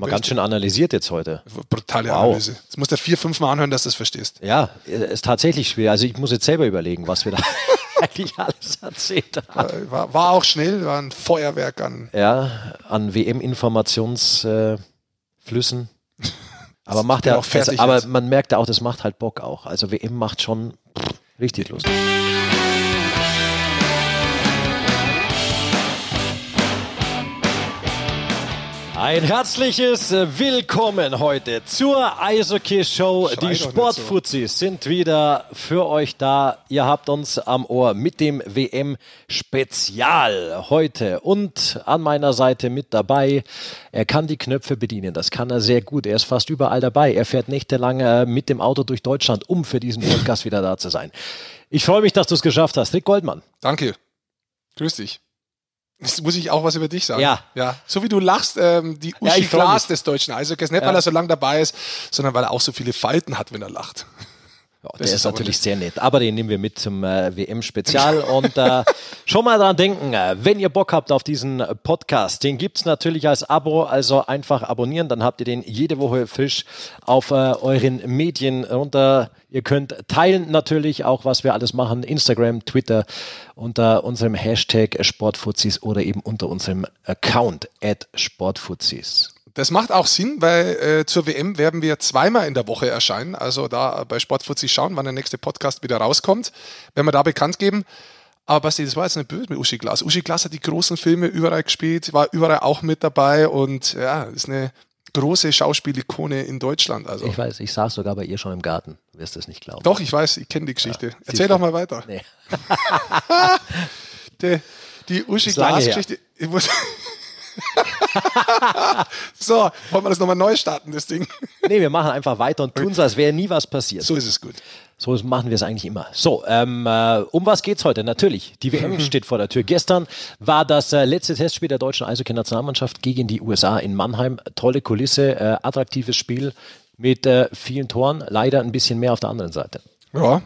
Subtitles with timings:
[0.00, 1.42] Mal ganz schön analysiert jetzt heute.
[1.68, 2.18] Brutale wow.
[2.18, 2.56] Analyse.
[2.68, 4.38] Das musst du vier, fünf Mal anhören, dass du es verstehst.
[4.42, 5.90] Ja, ist tatsächlich schwer.
[5.90, 7.38] Also ich muss jetzt selber überlegen, was wir da
[8.00, 9.90] eigentlich alles erzählt haben.
[9.90, 12.10] War, war, auch schnell, war ein Feuerwerk an.
[12.12, 14.78] Ja, an WM-Informationsflüssen.
[16.20, 16.26] Äh,
[16.84, 19.66] aber macht ja auch also, aber man merkt ja auch, das macht halt Bock auch.
[19.66, 21.88] Also WM macht schon pff, richtig Lust.
[29.08, 33.30] Ein herzliches Willkommen heute zur Eishockey-Show.
[33.40, 34.66] Die Sportfuzis so.
[34.66, 36.58] sind wieder für euch da.
[36.68, 38.98] Ihr habt uns am Ohr mit dem WM-Spezial
[40.68, 41.20] heute.
[41.20, 43.44] Und an meiner Seite mit dabei,
[43.92, 45.14] er kann die Knöpfe bedienen.
[45.14, 46.04] Das kann er sehr gut.
[46.04, 47.14] Er ist fast überall dabei.
[47.14, 50.76] Er fährt nächtelang äh, mit dem Auto durch Deutschland, um für diesen Podcast wieder da
[50.76, 51.12] zu sein.
[51.70, 52.92] Ich freue mich, dass du es geschafft hast.
[52.92, 53.40] Rick Goldmann.
[53.62, 53.94] Danke.
[54.76, 55.22] Grüß dich.
[56.00, 57.20] Jetzt muss ich auch was über dich sagen.
[57.20, 57.40] Ja.
[57.54, 57.74] ja.
[57.86, 60.86] So wie du lachst, ähm, die Uschi ja, Glas des deutschen Eishockeys, nicht ja.
[60.86, 61.74] weil er so lange dabei ist,
[62.12, 64.06] sondern weil er auch so viele Falten hat, wenn er lacht.
[64.84, 68.20] Ja, der ist, ist natürlich sehr nett, aber den nehmen wir mit zum äh, WM-Spezial
[68.36, 68.84] und äh,
[69.24, 72.84] schon mal dran denken, äh, wenn ihr Bock habt auf diesen Podcast, den gibt es
[72.84, 76.64] natürlich als Abo, also einfach abonnieren, dann habt ihr den jede Woche frisch
[77.04, 79.32] auf äh, euren Medien runter.
[79.50, 83.04] Ihr könnt teilen natürlich auch, was wir alles machen, Instagram, Twitter,
[83.56, 89.34] unter unserem Hashtag Sportfuzis oder eben unter unserem Account at Sportfuzis.
[89.58, 93.34] Das macht auch Sinn, weil äh, zur WM werden wir zweimal in der Woche erscheinen.
[93.34, 96.52] Also da bei Sportfuzzi schauen, wann der nächste Podcast wieder rauskommt.
[96.94, 97.84] Werden wir da bekannt geben.
[98.46, 100.00] Aber Basti, das war jetzt nicht böse mit Uschi Glas.
[100.02, 104.22] Uschi Glas hat die großen Filme überall gespielt, war überall auch mit dabei und ja,
[104.22, 104.70] ist eine
[105.14, 107.08] große Schauspielikone in Deutschland.
[107.08, 107.26] Also.
[107.26, 108.96] Ich weiß, ich saß sogar bei ihr schon im Garten.
[109.12, 109.82] Du wirst es nicht glauben.
[109.82, 111.08] Doch, ich weiß, ich kenne die Geschichte.
[111.08, 112.04] Ja, Erzähl doch mal weiter.
[112.06, 112.22] Nee.
[114.40, 114.60] die,
[115.08, 116.16] die Uschi Glas-Geschichte.
[116.36, 116.68] Ich muss,
[119.38, 121.26] so, wollen wir das nochmal neu starten, das Ding?
[121.68, 124.04] nee, wir machen einfach weiter und tun so, als wäre nie was passiert.
[124.04, 124.54] So ist es gut.
[124.96, 126.06] So machen wir es eigentlich immer.
[126.12, 128.02] So, ähm, äh, um was geht's heute?
[128.02, 129.62] Natürlich, die WM steht vor der Tür.
[129.62, 130.08] Gestern
[130.40, 134.40] war das äh, letzte Testspiel der deutschen Eishockey-Nationalmannschaft gegen die USA in Mannheim.
[134.56, 136.52] Tolle Kulisse, äh, attraktives Spiel
[136.96, 138.24] mit äh, vielen Toren.
[138.28, 139.80] Leider ein bisschen mehr auf der anderen Seite.
[140.12, 140.42] Ja,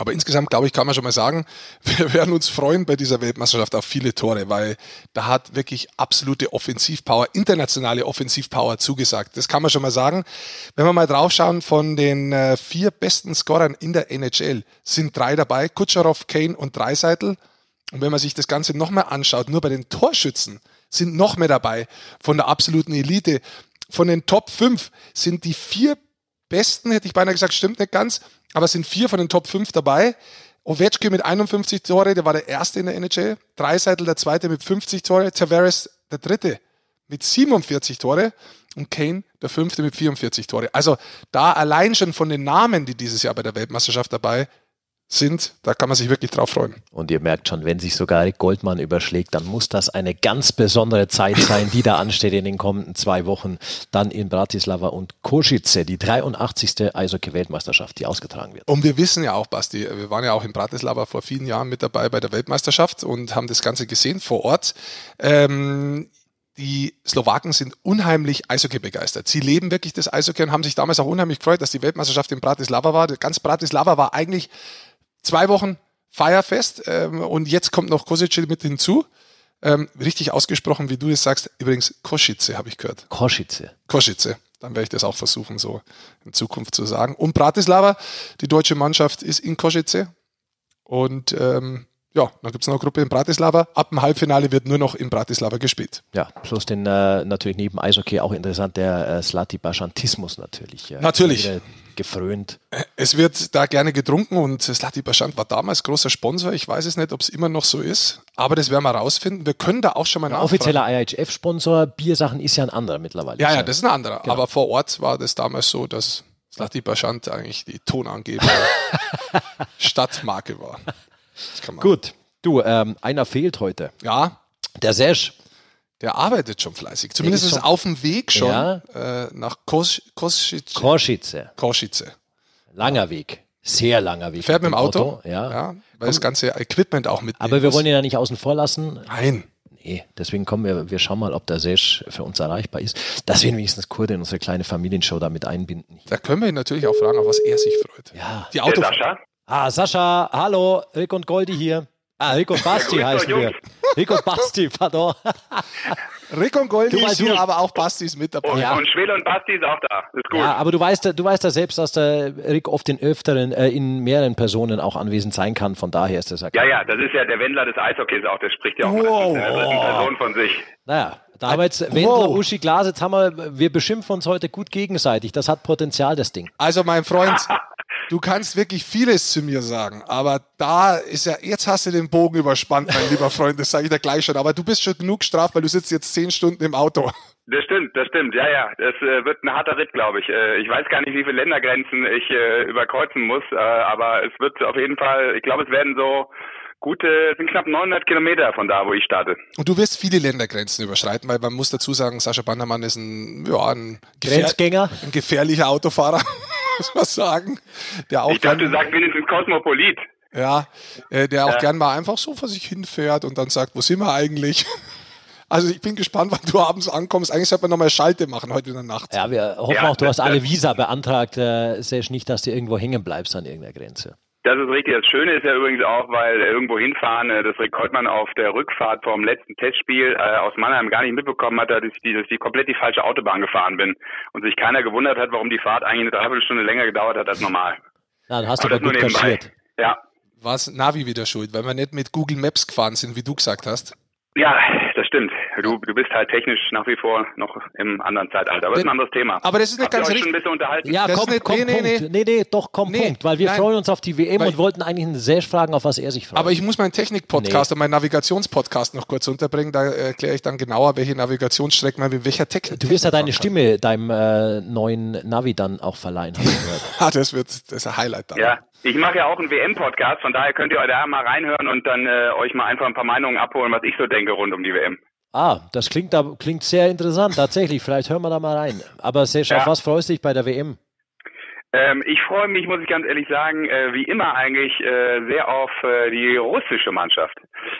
[0.00, 1.44] aber insgesamt, glaube ich, kann man schon mal sagen,
[1.82, 4.76] wir werden uns freuen bei dieser Weltmeisterschaft auf viele Tore, weil
[5.12, 9.36] da hat wirklich absolute Offensivpower, internationale Offensivpower zugesagt.
[9.36, 10.24] Das kann man schon mal sagen.
[10.76, 15.34] Wenn wir mal draufschauen, von den äh, vier besten Scorern in der NHL sind drei
[15.34, 17.36] dabei, Kutscherow, Kane und Dreiseitel.
[17.90, 20.60] Und wenn man sich das Ganze nochmal anschaut, nur bei den Torschützen
[20.90, 21.88] sind noch mehr dabei
[22.22, 23.40] von der absoluten Elite.
[23.90, 25.98] Von den Top 5 sind die vier
[26.48, 28.20] besten, hätte ich beinahe gesagt, stimmt nicht ganz,
[28.54, 30.16] aber es sind vier von den Top 5 dabei.
[30.64, 33.36] Ovechkin mit 51 Tore, der war der erste in der NHL.
[33.56, 35.32] Dreiseitel der zweite mit 50 Tore.
[35.32, 36.60] Tavares der dritte
[37.08, 38.32] mit 47 Tore.
[38.76, 40.68] Und Kane der fünfte mit 44 Tore.
[40.72, 40.96] Also
[41.32, 44.48] da allein schon von den Namen, die dieses Jahr bei der Weltmeisterschaft dabei
[45.62, 46.74] da kann man sich wirklich drauf freuen.
[46.90, 51.08] Und ihr merkt schon, wenn sich sogar Goldmann überschlägt, dann muss das eine ganz besondere
[51.08, 53.58] Zeit sein, die da ansteht in den kommenden zwei Wochen.
[53.90, 56.94] Dann in Bratislava und Kosice, die 83.
[56.94, 58.68] Eishockey-Weltmeisterschaft, die ausgetragen wird.
[58.68, 61.70] Und wir wissen ja auch, Basti, wir waren ja auch in Bratislava vor vielen Jahren
[61.70, 64.74] mit dabei bei der Weltmeisterschaft und haben das Ganze gesehen vor Ort.
[65.18, 66.10] Ähm,
[66.58, 69.28] die Slowaken sind unheimlich Eishockey begeistert.
[69.28, 72.32] Sie leben wirklich das Eishockey und haben sich damals auch unheimlich gefreut, dass die Weltmeisterschaft
[72.32, 73.06] in Bratislava war.
[73.06, 74.50] Ganz Bratislava war eigentlich
[75.22, 75.78] zwei Wochen
[76.10, 79.04] Feierfest ähm, und jetzt kommt noch Kosice mit hinzu.
[79.60, 81.50] Ähm, richtig ausgesprochen, wie du es sagst.
[81.58, 83.08] Übrigens, Kosice habe ich gehört.
[83.08, 83.70] Kosice.
[83.88, 84.36] Kosice.
[84.60, 85.82] Dann werde ich das auch versuchen, so
[86.24, 87.14] in Zukunft zu sagen.
[87.14, 87.96] Und Bratislava,
[88.40, 90.08] die deutsche Mannschaft ist in Kosice.
[90.84, 93.68] Und ähm, ja, dann gibt es noch eine Gruppe in Bratislava.
[93.74, 96.02] Ab dem Halbfinale wird nur noch in Bratislava gespielt.
[96.14, 100.88] Ja, plus den äh, natürlich neben Eishockey auch interessant, der äh, Slati-Baschantismus natürlich.
[100.90, 101.50] Ja, natürlich.
[101.96, 102.60] Gefrönt.
[102.94, 106.52] Es wird da gerne getrunken und Slati Baschant war damals großer Sponsor.
[106.52, 109.44] Ich weiß es nicht, ob es immer noch so ist, aber das werden wir rausfinden.
[109.44, 110.44] Wir können da auch schon mal nachfragen.
[110.44, 113.40] Offizieller IHF-Sponsor, Biersachen ist ja ein anderer mittlerweile.
[113.40, 114.20] Ja, ja, das ist ein anderer.
[114.20, 114.34] Genau.
[114.34, 116.22] Aber vor Ort war das damals so, dass
[116.54, 118.52] Slati Baschant eigentlich die tonangebende
[119.78, 120.78] Stadtmarke war.
[121.80, 123.90] Gut, du, ähm, einer fehlt heute.
[124.02, 124.40] Ja.
[124.82, 125.34] Der Sesh.
[126.00, 127.12] Der arbeitet schon fleißig.
[127.12, 128.82] Zumindest ist, schon, auf dem Weg schon ja.
[128.94, 130.62] äh, nach Kos Kosice.
[130.74, 131.50] Kosice.
[131.56, 132.12] Kosice.
[132.72, 133.42] Langer Weg.
[133.62, 134.44] Sehr langer Weg.
[134.44, 135.00] Fährt mit dem Auto.
[135.00, 135.28] Auto.
[135.28, 135.50] Ja.
[135.50, 135.66] ja.
[135.68, 136.08] weil Komm.
[136.08, 137.34] das ganze Equipment auch mit.
[137.40, 139.00] Aber wir wollen ihn ja nicht außen vor lassen.
[139.08, 139.44] Nein.
[139.82, 142.96] Nee, deswegen kommen wir, wir schauen mal, ob der Sesh für uns erreichbar ist,
[143.26, 146.00] dass wir ihn wenigstens kurz in unsere kleine Familienshow damit einbinden.
[146.08, 148.12] Da können wir ihn natürlich auch fragen, auf was er sich freut.
[148.14, 148.48] Ja.
[148.52, 148.82] Die Auto.
[149.50, 151.86] Ah, Sascha, hallo, Rick und Goldi hier.
[152.18, 153.52] Ah, Rick und Basti heißen wir.
[153.96, 155.14] Rick und Basti, pardon.
[156.38, 158.50] Rick und Goldi ist hier, aber auch Basti ist mit dabei.
[158.50, 158.76] Und, Ja.
[158.76, 160.00] und Schwele und Basti ist auch da.
[160.12, 160.38] Ist gut.
[160.40, 163.68] Ja, aber du weißt, du weißt ja selbst, dass der Rick oft in öfteren, äh,
[163.68, 165.76] in mehreren Personen auch anwesend sein kann.
[165.76, 168.38] Von daher ist das ja Ja, ja, das ist ja der Wendler des Eishockeys auch,
[168.40, 169.28] der spricht ja auch Wow.
[169.28, 170.50] in der dritten Person von sich.
[170.84, 172.36] Naja, da haben wir jetzt Wendler, Wow.
[172.36, 175.32] Uschi, Glas, jetzt haben wir, wir beschimpfen uns heute gut gegenseitig.
[175.32, 176.50] Das hat Potenzial, das Ding.
[176.58, 177.38] Also mein Freund,
[178.08, 182.08] du kannst wirklich vieles zu mir sagen, aber da ist ja, jetzt hast du den
[182.10, 184.94] Bogen überspannt, mein lieber Freund, das sage ich dir gleich schon, aber du bist schon
[184.98, 187.10] genug straft, weil du sitzt jetzt zehn Stunden im Auto.
[187.50, 188.34] Das stimmt, das stimmt.
[188.34, 190.28] Ja, ja, das äh, wird ein harter Ritt, glaube ich.
[190.28, 194.38] Äh, ich weiß gar nicht, wie viele Ländergrenzen ich äh, überkreuzen muss, äh, aber es
[194.38, 196.28] wird auf jeden Fall, ich glaube, es werden so
[196.80, 199.36] gute, es sind knapp 900 Kilometer von da, wo ich starte.
[199.56, 203.46] Und du wirst viele Ländergrenzen überschreiten, weil man muss dazu sagen, Sascha Bandermann ist ein,
[203.46, 204.90] ja, ein, gefähr Grenzgänger.
[205.02, 206.20] ein gefährlicher Autofahrer,
[206.78, 207.60] muss man sagen,
[208.10, 209.98] der auch Ich dachte, du gern, sagst wenigstens Kosmopolit.
[210.32, 210.66] ja,
[211.10, 211.58] äh, der auch Ja.
[211.58, 214.64] gern mal einfach so vor sich hinfährt und dann sagt, wo sind wir eigentlich?
[215.50, 217.32] Also ich bin gespannt, wann du abends ankommst.
[217.32, 219.14] Eigentlich sollte man nochmal Schalte machen heute in der Nacht.
[219.14, 222.50] Ja, wir hoffen Ja, auch, du hast alle Visa beantragt, äh, Sesh, nicht, dass du
[222.50, 224.18] irgendwo hängen bleibst an irgendeiner Grenze.
[224.48, 224.94] Das ist richtig.
[224.94, 228.54] Das Schöne ist ja übrigens auch, weil irgendwo hinfahren, äh, das Rick Holtmann auf der
[228.54, 232.24] Rückfahrt vom letzten Testspiel äh, aus Mannheim gar nicht mitbekommen hat, dass ich, die, dass
[232.30, 233.94] ich komplett die falsche Autobahn gefahren bin
[234.32, 237.42] und sich keiner gewundert hat, warum die Fahrt eigentlich eine Dreiviertelstunde länger gedauert hat als
[237.42, 237.76] normal.
[238.30, 239.36] Na, dann hast du Aber aber das gut nur nebenbei.
[239.36, 239.52] kaschiert.
[239.76, 239.98] Ja.
[240.42, 243.34] War es Navi wieder schuld, weil wir nicht mit Google Maps gefahren sind, wie du
[243.34, 243.98] gesagt hast?
[244.34, 244.56] Ja,
[244.98, 245.30] das stimmt.
[245.62, 248.66] Du, du bist halt technisch nach wie vor noch im anderen Zeitalter.
[248.66, 249.38] Aber das ist ein anderes Thema.
[249.42, 250.24] Aber das ist nicht ganz richtig.
[250.24, 250.92] schon ein bisschen unterhalten?
[250.92, 252.00] Ja, Das komm, nicht- komm, nee, nee, Punkt.
[252.12, 252.24] nee.
[252.24, 253.24] Nee, nee, doch, komm, Nee, Punkt.
[253.24, 253.56] Weil wir nein.
[253.56, 256.10] freuen uns auf die WM Weil- und wollten eigentlich einen Sesh fragen, auf was er
[256.10, 256.38] sich freut.
[256.38, 259.72] Aber ich muss meinen Technik-Podcast und meinen Navigationspodcast noch kurz unterbringen.
[259.72, 262.80] Da erkläre ich dann genauer, welche Navigationsstrecken man mit welcher Technik.
[262.80, 266.34] du wirst ja deine Stimme deinem äh, neuen Navi dann auch verleihen.
[267.00, 268.38] Ah, das wird das ist ein Highlight dann.
[268.38, 271.86] Ja, ich mache ja auch einen WM-Podcast, von daher könnt ihr da mal reinhören und
[271.86, 274.62] dann äh, euch mal einfach ein paar Meinungen abholen, was ich so denke rund um
[274.62, 274.98] die WM.
[275.32, 277.82] ah, das klingt, da, klingt sehr interessant, tatsächlich.
[277.82, 278.80] Vielleicht hören wir da mal rein.
[279.02, 279.66] Aber Sesh, auf Ja.
[279.70, 280.78] was freust du dich bei der WM?
[281.74, 285.48] Ähm, ich freue mich, muss ich ganz ehrlich sagen, äh, wie immer eigentlich äh, sehr
[285.48, 287.36] auf äh, die russische Mannschaft.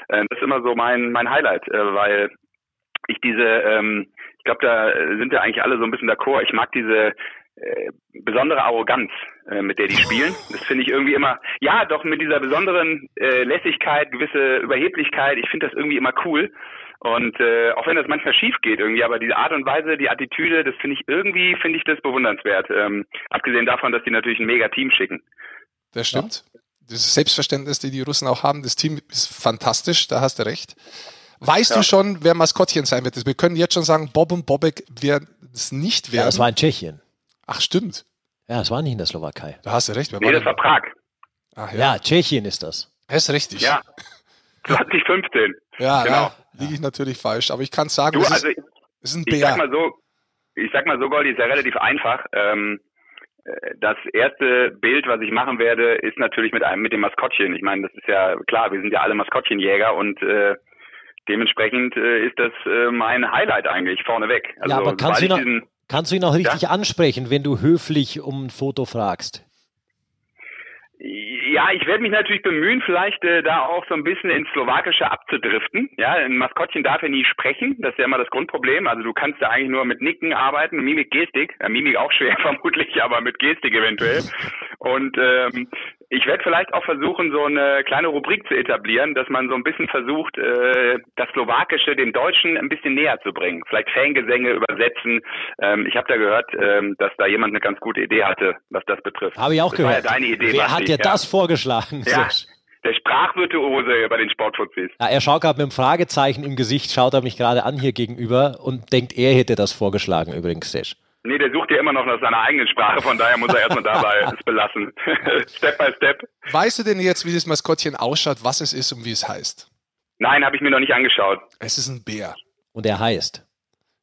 [0.08, 2.28] Äh, das ist immer so mein mein Highlight, äh, weil
[3.06, 6.42] ich diese, ähm, ich glaube, da sind wir eigentlich alle so ein bisschen d'accord.
[6.42, 7.14] Ich mag diese
[7.60, 7.90] äh,
[8.24, 9.10] besondere Arroganz,
[9.50, 10.34] äh, mit der die spielen.
[10.50, 15.38] Das finde ich irgendwie immer, ja, doch mit dieser besonderen äh, Lässigkeit, gewisse Überheblichkeit.
[15.38, 16.52] Ich finde das irgendwie immer cool.
[17.00, 20.10] Und äh, auch wenn das manchmal schief geht irgendwie, aber diese Art und Weise, die
[20.10, 22.66] Attitüde, das finde ich irgendwie, finde ich das bewundernswert.
[22.70, 25.22] Ähm, abgesehen davon, dass die natürlich ein mega Team schicken.
[25.92, 26.44] Das stimmt.
[26.90, 30.74] Das Selbstverständnis, die die Russen auch haben, das Team ist fantastisch, da hast du recht.
[31.40, 31.76] Weißt Ja.
[31.76, 33.14] du schon, wer Maskottchen sein wird?
[33.24, 36.26] Wir können jetzt schon sagen, Bob und Bobek werden es nicht Ja, werden.
[36.26, 37.00] das war in Tschechien.
[37.48, 38.04] Ach, stimmt.
[38.46, 39.58] Ja, das war nicht in der Slowakei.
[39.62, 40.12] Da hast du recht.
[40.12, 40.82] Wer Nee, das war Prag.
[41.56, 41.94] Ach, ja.
[41.94, 42.94] Ja, Tschechien ist das.
[43.08, 43.62] Das ist richtig.
[43.62, 43.80] Ja.
[44.66, 45.54] 2015.
[45.78, 46.30] ja genau.
[46.52, 47.50] da liege ich natürlich falsch.
[47.50, 48.58] Aber ich kann sagen, Du, es, also ist,
[49.00, 49.66] es ist ein ich sag Bär.
[49.66, 49.94] mal so,
[50.54, 52.26] ich sag mal so, Goldi, ist ja relativ einfach.
[52.32, 52.80] Ähm,
[53.44, 57.56] äh, das erste Bild, was ich machen werde, ist natürlich mit einem mit dem Maskottchen.
[57.56, 60.54] Ich meine, das ist ja klar, wir sind ja alle Maskottchenjäger und äh,
[61.28, 64.54] dementsprechend äh, ist das äh, mein Highlight eigentlich vorneweg.
[64.60, 68.20] Also, ja, aber kannst du, sobald kannst du ihn auch richtig ansprechen, wenn du höflich
[68.20, 69.44] um ein Foto fragst?
[71.00, 75.08] Ja, ich werde mich natürlich bemühen, vielleicht äh, da auch so ein bisschen ins Slowakische
[75.08, 75.88] abzudriften.
[75.96, 78.88] Ja, ein Maskottchen darf ja nie sprechen, das ist ja immer das Grundproblem.
[78.88, 81.54] Also du kannst ja eigentlich nur mit Nicken arbeiten, Mimik, Gestik.
[81.60, 84.22] Ja, Mimik auch schwer vermutlich, aber mit Gestik eventuell.
[84.78, 85.68] Und ähm,
[86.10, 89.62] ich werde vielleicht auch versuchen, so eine kleine Rubrik zu etablieren, dass man so ein
[89.62, 93.62] bisschen versucht, äh, das Slowakische dem Deutschen ein bisschen näher zu bringen.
[93.68, 95.20] Vielleicht Fangesänge übersetzen.
[95.60, 98.82] Ähm, ich habe da gehört, ähm, dass da jemand eine ganz gute Idee hatte, was
[98.86, 99.36] das betrifft.
[99.36, 100.04] Habe ich auch das war gehört.
[100.04, 101.02] ja deine Idee, Wer hat dir ja.
[101.02, 102.02] das vorgeschlagen?
[102.06, 102.28] Ja,
[102.84, 104.90] der Sprachvirtuose bei den Sportfuzis.
[104.98, 107.92] Ja, er schaut gerade mit einem Fragezeichen im Gesicht, schaut er mich gerade an hier
[107.92, 110.96] gegenüber und denkt, er hätte das vorgeschlagen übrigens, Sesh.
[111.28, 113.82] Nee, der sucht ja immer noch nach seiner eigenen Sprache, von daher muss er erstmal
[113.84, 114.92] dabei es belassen.
[115.48, 116.22] step by step.
[116.50, 119.70] Weißt du denn jetzt, wie das Maskottchen ausschaut, was es ist und wie es heißt?
[120.18, 121.38] Nein, habe ich mir noch nicht angeschaut.
[121.60, 122.34] Es ist ein Bär.
[122.72, 123.44] Und er heißt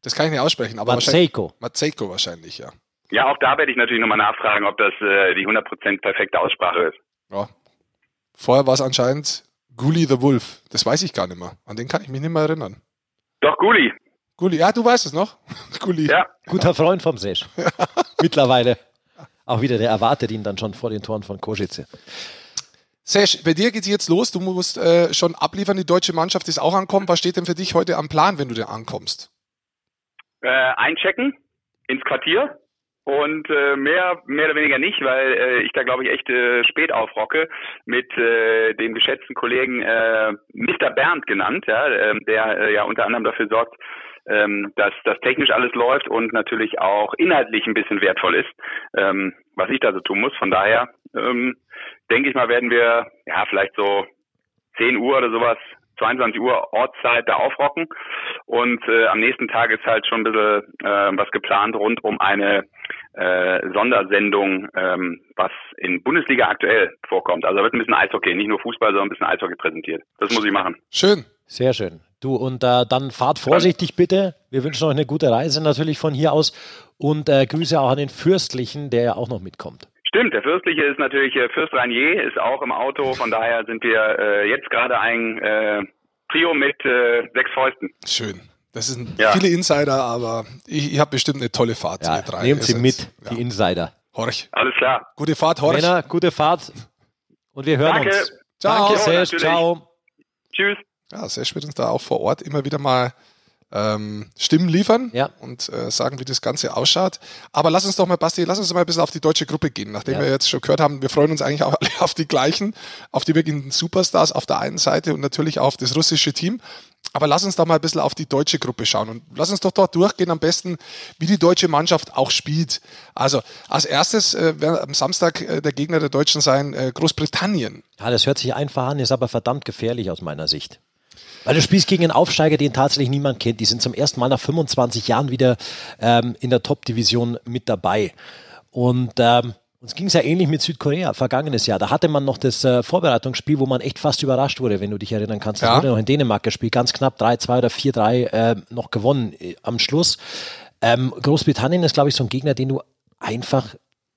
[0.03, 1.31] Das kann ich nicht aussprechen, aber wahrscheinlich.
[1.31, 1.53] Matseko.
[1.59, 2.71] Matseko wahrscheinlich, ja.
[3.11, 6.79] Ja, auch da werde ich natürlich nochmal nachfragen, ob das äh, die 100% perfekte Aussprache
[6.89, 6.97] ist.
[7.31, 7.47] ja.
[8.37, 9.43] Vorher war es anscheinend
[9.77, 10.61] Gully the Wolf.
[10.69, 11.53] Das weiß ich gar nicht mehr.
[11.65, 12.81] An den kann ich mich nicht mehr erinnern.
[13.41, 13.93] Doch, Guli.
[14.37, 15.37] Gully, ja, du weißt es noch.
[15.79, 16.07] Gully.
[16.07, 16.25] Ja.
[16.45, 17.45] Guter Freund vom Sesh.
[18.21, 18.77] Mittlerweile.
[19.45, 21.87] Auch wieder, der erwartet ihn dann schon vor den Toren von Kosice.
[23.03, 24.31] Sesh, bei dir geht's jetzt los.
[24.31, 25.77] Du musst äh, schon abliefern.
[25.77, 27.07] Die deutsche Mannschaft ist auch ankommen.
[27.07, 29.31] Was steht denn für dich heute am Plan, wenn du da ankommst?
[30.41, 31.37] Äh, einchecken
[31.87, 32.59] ins Quartier
[33.03, 36.63] und äh, mehr mehr oder weniger nicht, weil äh, ich da glaube ich echt äh,
[36.63, 37.47] spät aufrocke
[37.85, 40.89] mit äh, dem geschätzten Kollegen äh, Mr.
[40.89, 43.75] Bernd genannt, ja, äh, der äh, ja unter anderem dafür sorgt,
[44.29, 48.49] ähm, dass das technisch alles läuft und natürlich auch inhaltlich ein bisschen wertvoll ist,
[48.97, 50.35] ähm, was ich da so tun muss.
[50.37, 51.55] Von daher ähm,
[52.09, 54.05] denke ich mal, werden wir ja vielleicht so
[54.77, 55.57] 10 Uhr oder sowas
[55.99, 57.87] 22 Uhr Ortszeit da aufrocken.
[58.45, 62.19] Und äh, am nächsten Tag ist halt schon ein bisschen äh, was geplant rund um
[62.19, 62.65] eine
[63.13, 67.45] äh, Sondersendung, ähm, was in Bundesliga aktuell vorkommt.
[67.45, 70.03] Also da wird ein bisschen Eishockey, nicht nur Fußball, sondern ein bisschen Eishockey präsentiert.
[70.19, 70.75] Das muss ich machen.
[70.91, 71.25] Schön.
[71.47, 72.01] Sehr schön.
[72.21, 74.35] Du, und äh, dann fahrt vorsichtig bitte.
[74.49, 76.53] Wir wünschen euch eine gute Reise natürlich von hier aus
[76.97, 79.87] und äh, Grüße auch an den Fürstlichen, der ja auch noch mitkommt.
[80.07, 83.83] Stimmt, der Fürstliche ist natürlich, äh, Fürst Rainier ist auch im Auto, von daher sind
[83.83, 85.83] wir äh, jetzt gerade ein äh,
[86.31, 87.93] Trio mit äh, sechs Fäusten.
[88.05, 88.39] Schön.
[88.71, 89.31] Das sind ja.
[89.31, 92.05] viele Insider, aber ich, ich habe bestimmt eine tolle Fahrt.
[92.05, 93.29] Ja, nehmt sie mit, ja.
[93.31, 93.93] die Insider.
[94.15, 94.47] Horch.
[94.51, 95.11] Alles klar.
[95.15, 95.81] Gute Fahrt, Horch.
[95.81, 96.71] Männer, gute Fahrt
[97.53, 98.09] und wir hören Danke.
[98.09, 98.33] uns.
[98.59, 98.87] Ciao.
[98.87, 99.89] Danke, Sesh, ciao.
[100.51, 100.77] Tschüss.
[101.11, 103.13] Ja, Sesh wird uns da auch vor Ort immer wieder mal
[103.71, 105.29] ähm, Stimmen liefern ja.
[105.39, 107.19] und äh, sagen, wie das Ganze ausschaut.
[107.51, 109.71] Aber lass uns doch mal, Basti, lass uns mal ein bisschen auf die deutsche Gruppe
[109.71, 109.91] gehen.
[109.91, 110.21] Nachdem ja.
[110.21, 112.73] wir jetzt schon gehört haben, wir freuen uns eigentlich auch alle auf die gleichen,
[113.11, 116.61] auf die wirklichen Superstars auf der einen Seite und natürlich auf das russische Team.
[117.13, 119.59] Aber lass uns doch mal ein bisschen auf die deutsche Gruppe schauen und lass uns
[119.59, 120.77] doch dort durchgehen am besten,
[121.19, 122.81] wie die deutsche Mannschaft auch spielt.
[123.13, 127.83] Also als erstes äh, wird am Samstag äh, der Gegner der Deutschen sein äh, Großbritannien.
[127.99, 130.79] Ja, das hört sich einfach an, ist aber verdammt gefährlich aus meiner Sicht.
[131.45, 133.59] Weil du spielst gegen einen Aufsteiger, den tatsächlich niemand kennt.
[133.61, 135.55] Die sind zum ersten Mal nach 25 Jahren wieder
[136.01, 138.11] ähm, in der Top-Division mit dabei.
[138.71, 141.77] Und ähm, uns ging es ja ähnlich mit Südkorea vergangenes Jahr.
[141.79, 144.97] Da hatte man noch das äh, Vorbereitungsspiel, wo man echt fast überrascht wurde, wenn du
[144.97, 145.61] dich erinnern kannst.
[145.61, 145.77] Das Ja.
[145.77, 149.77] wurde noch in Dänemark gespielt, ganz knapp 3-2 oder 4-3 äh, noch gewonnen äh, am
[149.79, 150.17] Schluss.
[150.81, 152.81] Ähm, Großbritannien ist, glaube ich, so ein Gegner, den du
[153.19, 153.75] einfach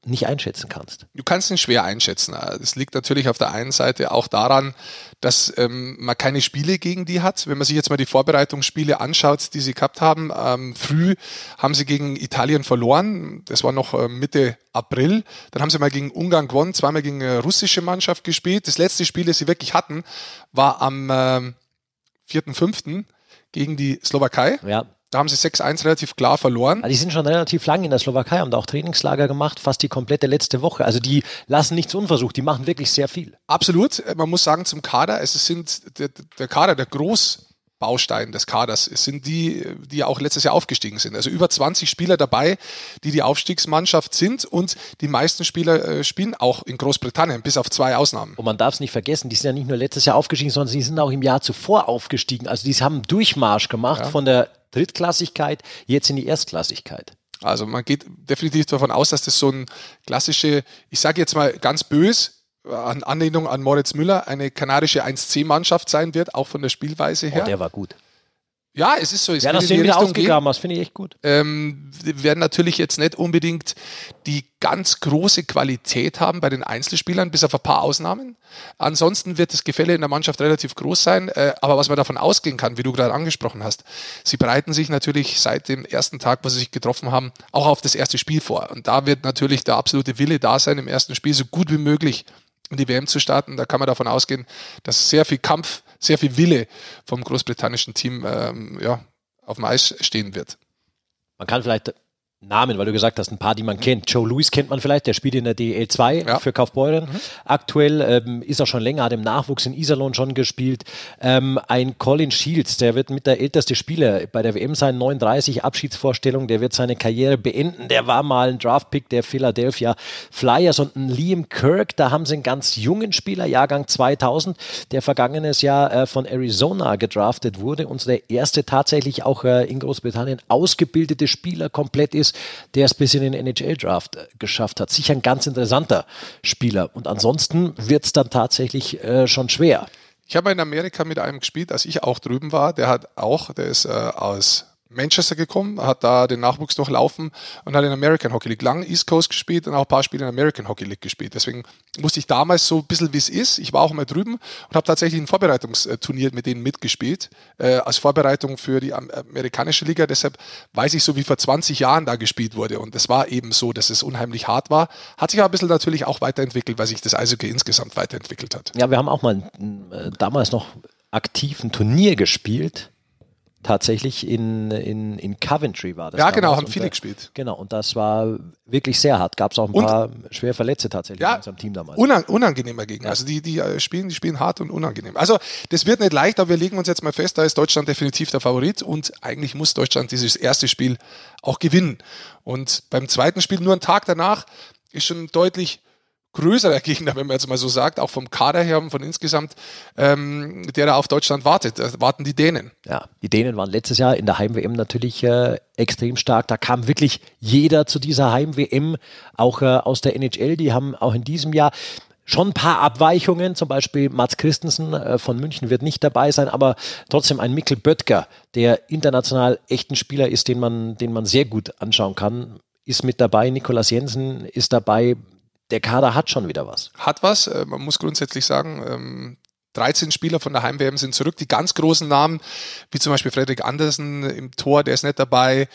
[0.09, 1.07] nicht einschätzen kannst.
[1.15, 2.33] Du kannst ihn schwer einschätzen.
[2.33, 4.75] Das liegt natürlich auf der einen Seite auch daran,
[5.21, 7.47] dass ähm, man keine Spiele gegen die hat.
[7.47, 11.15] Wenn man sich jetzt mal die Vorbereitungsspiele anschaut, die sie gehabt haben, ähm, früh
[11.59, 13.43] haben sie gegen Italien verloren.
[13.47, 15.25] Das war noch äh, Mitte April.
[15.51, 18.67] Dann haben sie mal gegen Ungarn gewonnen, zweimal gegen eine russische Mannschaft gespielt.
[18.67, 20.05] Das letzte Spiel, das sie wirklich hatten,
[20.53, 21.55] war am ähm,
[22.31, 23.05] 4.5.
[23.53, 24.59] gegen die Slowakei.
[24.67, 24.87] Ja.
[25.11, 26.83] Da haben sie 6-1 relativ klar verloren.
[26.85, 29.83] Also die sind schon relativ lang in der Slowakei, haben da auch Trainingslager gemacht, fast
[29.83, 30.85] die komplette letzte Woche.
[30.85, 33.37] Also die lassen nichts unversucht, die machen wirklich sehr viel.
[33.47, 34.03] Absolut.
[34.17, 36.87] Man muss sagen, zum Kader, es sind der, der Kader, der
[37.89, 41.15] Großbaustein des Kaders, sind die, die auch letztes Jahr aufgestiegen sind.
[41.15, 42.59] Also über 20 Spieler dabei,
[43.05, 47.71] die die Aufstiegsmannschaft sind und die meisten Spieler äh, spielen auch in Großbritannien, bis auf
[47.71, 48.35] zwei Ausnahmen.
[48.35, 50.73] Und man darf es nicht vergessen, die sind ja nicht nur letztes Jahr aufgestiegen, sondern
[50.73, 52.49] sie sind auch im Jahr zuvor aufgestiegen.
[52.49, 54.11] Also die haben einen Durchmarsch gemacht Ja.
[54.11, 57.13] von der Drittklassigkeit jetzt in die Erstklassigkeit.
[57.41, 59.67] Also man geht definitiv davon aus, dass das so ein
[60.05, 62.38] klassische, ich sage jetzt mal ganz bös,
[62.69, 67.43] an Anlehnung an Moritz Müller, eine kanarische 1C-Mannschaft sein wird, auch von der Spielweise her.
[67.43, 67.95] Oh, der war gut.
[68.75, 69.35] ja, es ist so.
[69.35, 71.17] Es Ja, das sehen wir ausgegraben, das finde ich echt gut.
[71.23, 73.75] ähm, werden natürlich jetzt nicht unbedingt
[74.27, 78.37] die ganz große Qualität haben bei den Einzelspielern, bis auf ein paar Ausnahmen.
[78.77, 81.29] Ansonsten wird das Gefälle in der Mannschaft relativ groß sein.
[81.29, 83.85] Äh, aber was man davon ausgehen kann, wie du gerade angesprochen hast,
[84.25, 87.81] sie bereiten sich natürlich seit dem ersten Tag, wo sie sich getroffen haben, auch auf
[87.81, 88.71] das erste Spiel vor.
[88.71, 91.79] Und da wird natürlich der absolute Wille da sein, im ersten Spiel so gut wie
[91.79, 92.25] möglich
[92.77, 93.57] die WM zu starten.
[93.57, 94.47] Da kann man davon ausgehen,
[94.83, 96.67] dass sehr viel Kampf, sehr viel Wille
[97.05, 99.05] vom großbritannischen Team ähm, ja,
[99.45, 100.59] auf dem Eis stehen wird.
[101.39, 101.95] Man kann vielleicht
[102.41, 104.09] Namen, weil du gesagt hast, ein paar, die man kennt.
[104.09, 106.39] Joe Louis kennt man vielleicht, der spielt in der DL 2 Ja.
[106.39, 107.09] für Kaufbeuren.
[107.45, 110.85] Aktuell ähm, ist er schon länger, hat im Nachwuchs in Iserlohn schon gespielt.
[111.21, 115.65] Ähm, ein Colin Shields, der wird mit der älteste Spieler bei der WM sein, 39
[115.65, 117.89] Abschiedsvorstellung, der wird seine Karriere beenden.
[117.89, 119.97] Der war mal ein Draftpick der Philadelphia
[120.31, 124.57] Flyers und ein Liam Kirk, da haben sie einen ganz jungen Spieler, Jahrgang 2000,
[124.93, 129.81] der vergangenes Jahr äh, von Arizona gedraftet wurde und der erste tatsächlich auch äh, in
[129.81, 132.28] Großbritannien ausgebildete Spieler komplett ist,
[132.75, 134.91] der es bis in den NHL-Draft äh, geschafft hat.
[134.91, 136.07] Sicher ein ganz interessanter
[136.43, 136.91] Spieler.
[136.95, 139.87] Und ansonsten wird es dann tatsächlich äh, schon schwer.
[140.27, 142.73] Ich habe in Amerika mit einem gespielt, als ich auch drüben war.
[142.73, 147.31] Der hat auch, der ist äh, aus Manchester gekommen, hat da den Nachwuchs durchlaufen
[147.65, 150.25] und hat in American Hockey League lang East Coast gespielt und auch ein paar Spiele
[150.25, 151.35] in American Hockey League gespielt.
[151.35, 151.63] Deswegen
[152.01, 153.59] wusste ich damals so ein bisschen, wie es ist.
[153.59, 157.99] Ich war auch mal drüben und habe tatsächlich ein Vorbereitungsturnier mit denen mitgespielt, äh, als
[157.99, 160.07] Vorbereitung für die am- amerikanische Liga.
[160.07, 160.39] Deshalb
[160.73, 162.79] weiß ich so, wie vor 20 Jahren da gespielt wurde.
[162.81, 164.89] Und es war eben so, dass es unheimlich hart war.
[165.17, 168.73] Hat sich aber ein bisschen natürlich auch weiterentwickelt, weil sich das Eishockey insgesamt weiterentwickelt hat.
[168.77, 169.51] Ja, wir haben auch mal
[169.93, 170.67] äh, damals noch
[171.11, 172.91] aktiv ein Turnier gespielt.
[173.63, 176.19] Tatsächlich in, in, in Coventry war das.
[176.19, 177.31] Ja, genau, haben viele gespielt.
[177.35, 179.37] Genau, und das war wirklich sehr hart.
[179.37, 181.99] Gab es auch ein und, paar schwer Verletzte tatsächlich ja, in unserem Team damals.
[181.99, 183.07] Unang unangenehmer Gegner.
[183.07, 183.11] Ja.
[183.11, 185.17] Also die, die äh, spielen, die spielen hart und unangenehm.
[185.17, 185.39] Also
[185.71, 188.31] das wird nicht leicht, aber wir legen uns jetzt mal fest, da ist Deutschland definitiv
[188.31, 190.97] der Favorit und eigentlich muss Deutschland dieses erste Spiel
[191.43, 191.99] auch gewinnen.
[192.45, 194.47] Und beim zweiten Spiel nur einen Tag danach
[194.93, 195.81] ist schon deutlich
[196.33, 199.55] größerer Gegner, wenn man jetzt mal so sagt, auch vom Kader her und von insgesamt,
[199.97, 201.79] ähm, der da auf Deutschland wartet.
[202.01, 202.71] Warten die Dänen.
[202.87, 206.49] Ja, die Dänen waren letztes Jahr in der Heim-WM natürlich äh, extrem stark.
[206.49, 208.97] Da kam wirklich jeder zu dieser Heim-WM,
[209.37, 210.57] auch äh, aus der NHL.
[210.57, 211.73] Die haben auch in diesem Jahr
[212.29, 216.49] schon ein paar Abweichungen, zum Beispiel Mats Christensen äh, von München wird nicht dabei sein,
[216.49, 216.77] aber
[217.09, 221.47] trotzdem ein Mikkel Böttger, der international echt ein Spieler ist, den man, den man sehr
[221.47, 223.49] gut anschauen kann, ist mit dabei.
[223.49, 225.17] Nikolas Jensen ist dabei
[225.71, 226.91] der Kader hat schon wieder was.
[226.97, 227.47] Hat was.
[227.47, 229.37] Äh, man muss grundsätzlich sagen,
[229.75, 231.37] 13 ähm, Spieler von der Heim-WM sind zurück.
[231.37, 232.41] Die ganz großen Namen,
[232.91, 235.69] wie zum Beispiel Frederik Andersen im Tor, der ist nicht dabei.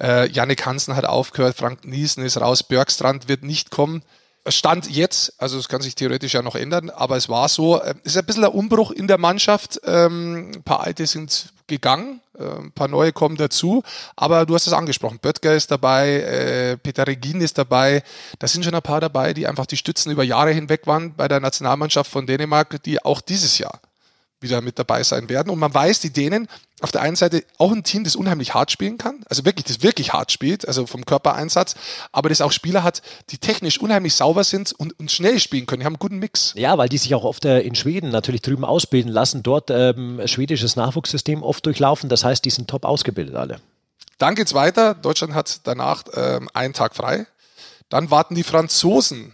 [0.00, 4.02] Äh, Yannick Hansen hat aufgehört, Frank Niesen ist raus, Bergstrand wird nicht kommen.
[4.46, 7.94] Stand jetzt, also es kann sich theoretisch ja noch ändern, aber es war so, äh,
[8.04, 9.80] es ist ein bisschen ein Umbruch in der Mannschaft.
[9.84, 13.82] Ähm, ein paar Alte sind gegangen, äh, ein paar neue kommen dazu,
[14.16, 18.02] aber du hast es angesprochen, Böttger ist dabei, äh, Peter Regin ist dabei,
[18.38, 21.28] da sind schon ein paar dabei, die einfach die Stützen über Jahre hinweg waren bei
[21.28, 23.80] der Nationalmannschaft von Dänemark, die auch dieses Jahr
[24.40, 25.50] wieder mit dabei sein werden.
[25.50, 26.48] Und man weiß, die Dänen
[26.80, 29.82] auf der einen Seite auch ein Team, das unheimlich hart spielen kann, also wirklich, das
[29.82, 31.74] wirklich hart spielt, also vom Körpereinsatz,
[32.12, 35.80] aber das auch Spieler hat, die technisch unheimlich sauber sind und, und schnell spielen können.
[35.80, 36.52] Die haben einen guten Mix.
[36.56, 40.20] Ja, weil die sich auch oft äh, in Schweden natürlich drüben ausbilden lassen, dort ähm,
[40.26, 42.08] schwedisches Nachwuchssystem oft durchlaufen.
[42.08, 43.60] Das heißt, die sind top ausgebildet alle.
[44.18, 44.94] Dann geht's weiter.
[44.94, 47.26] Deutschland hat danach ähm, einen Tag frei.
[47.88, 49.32] Dann warten die Franzosen.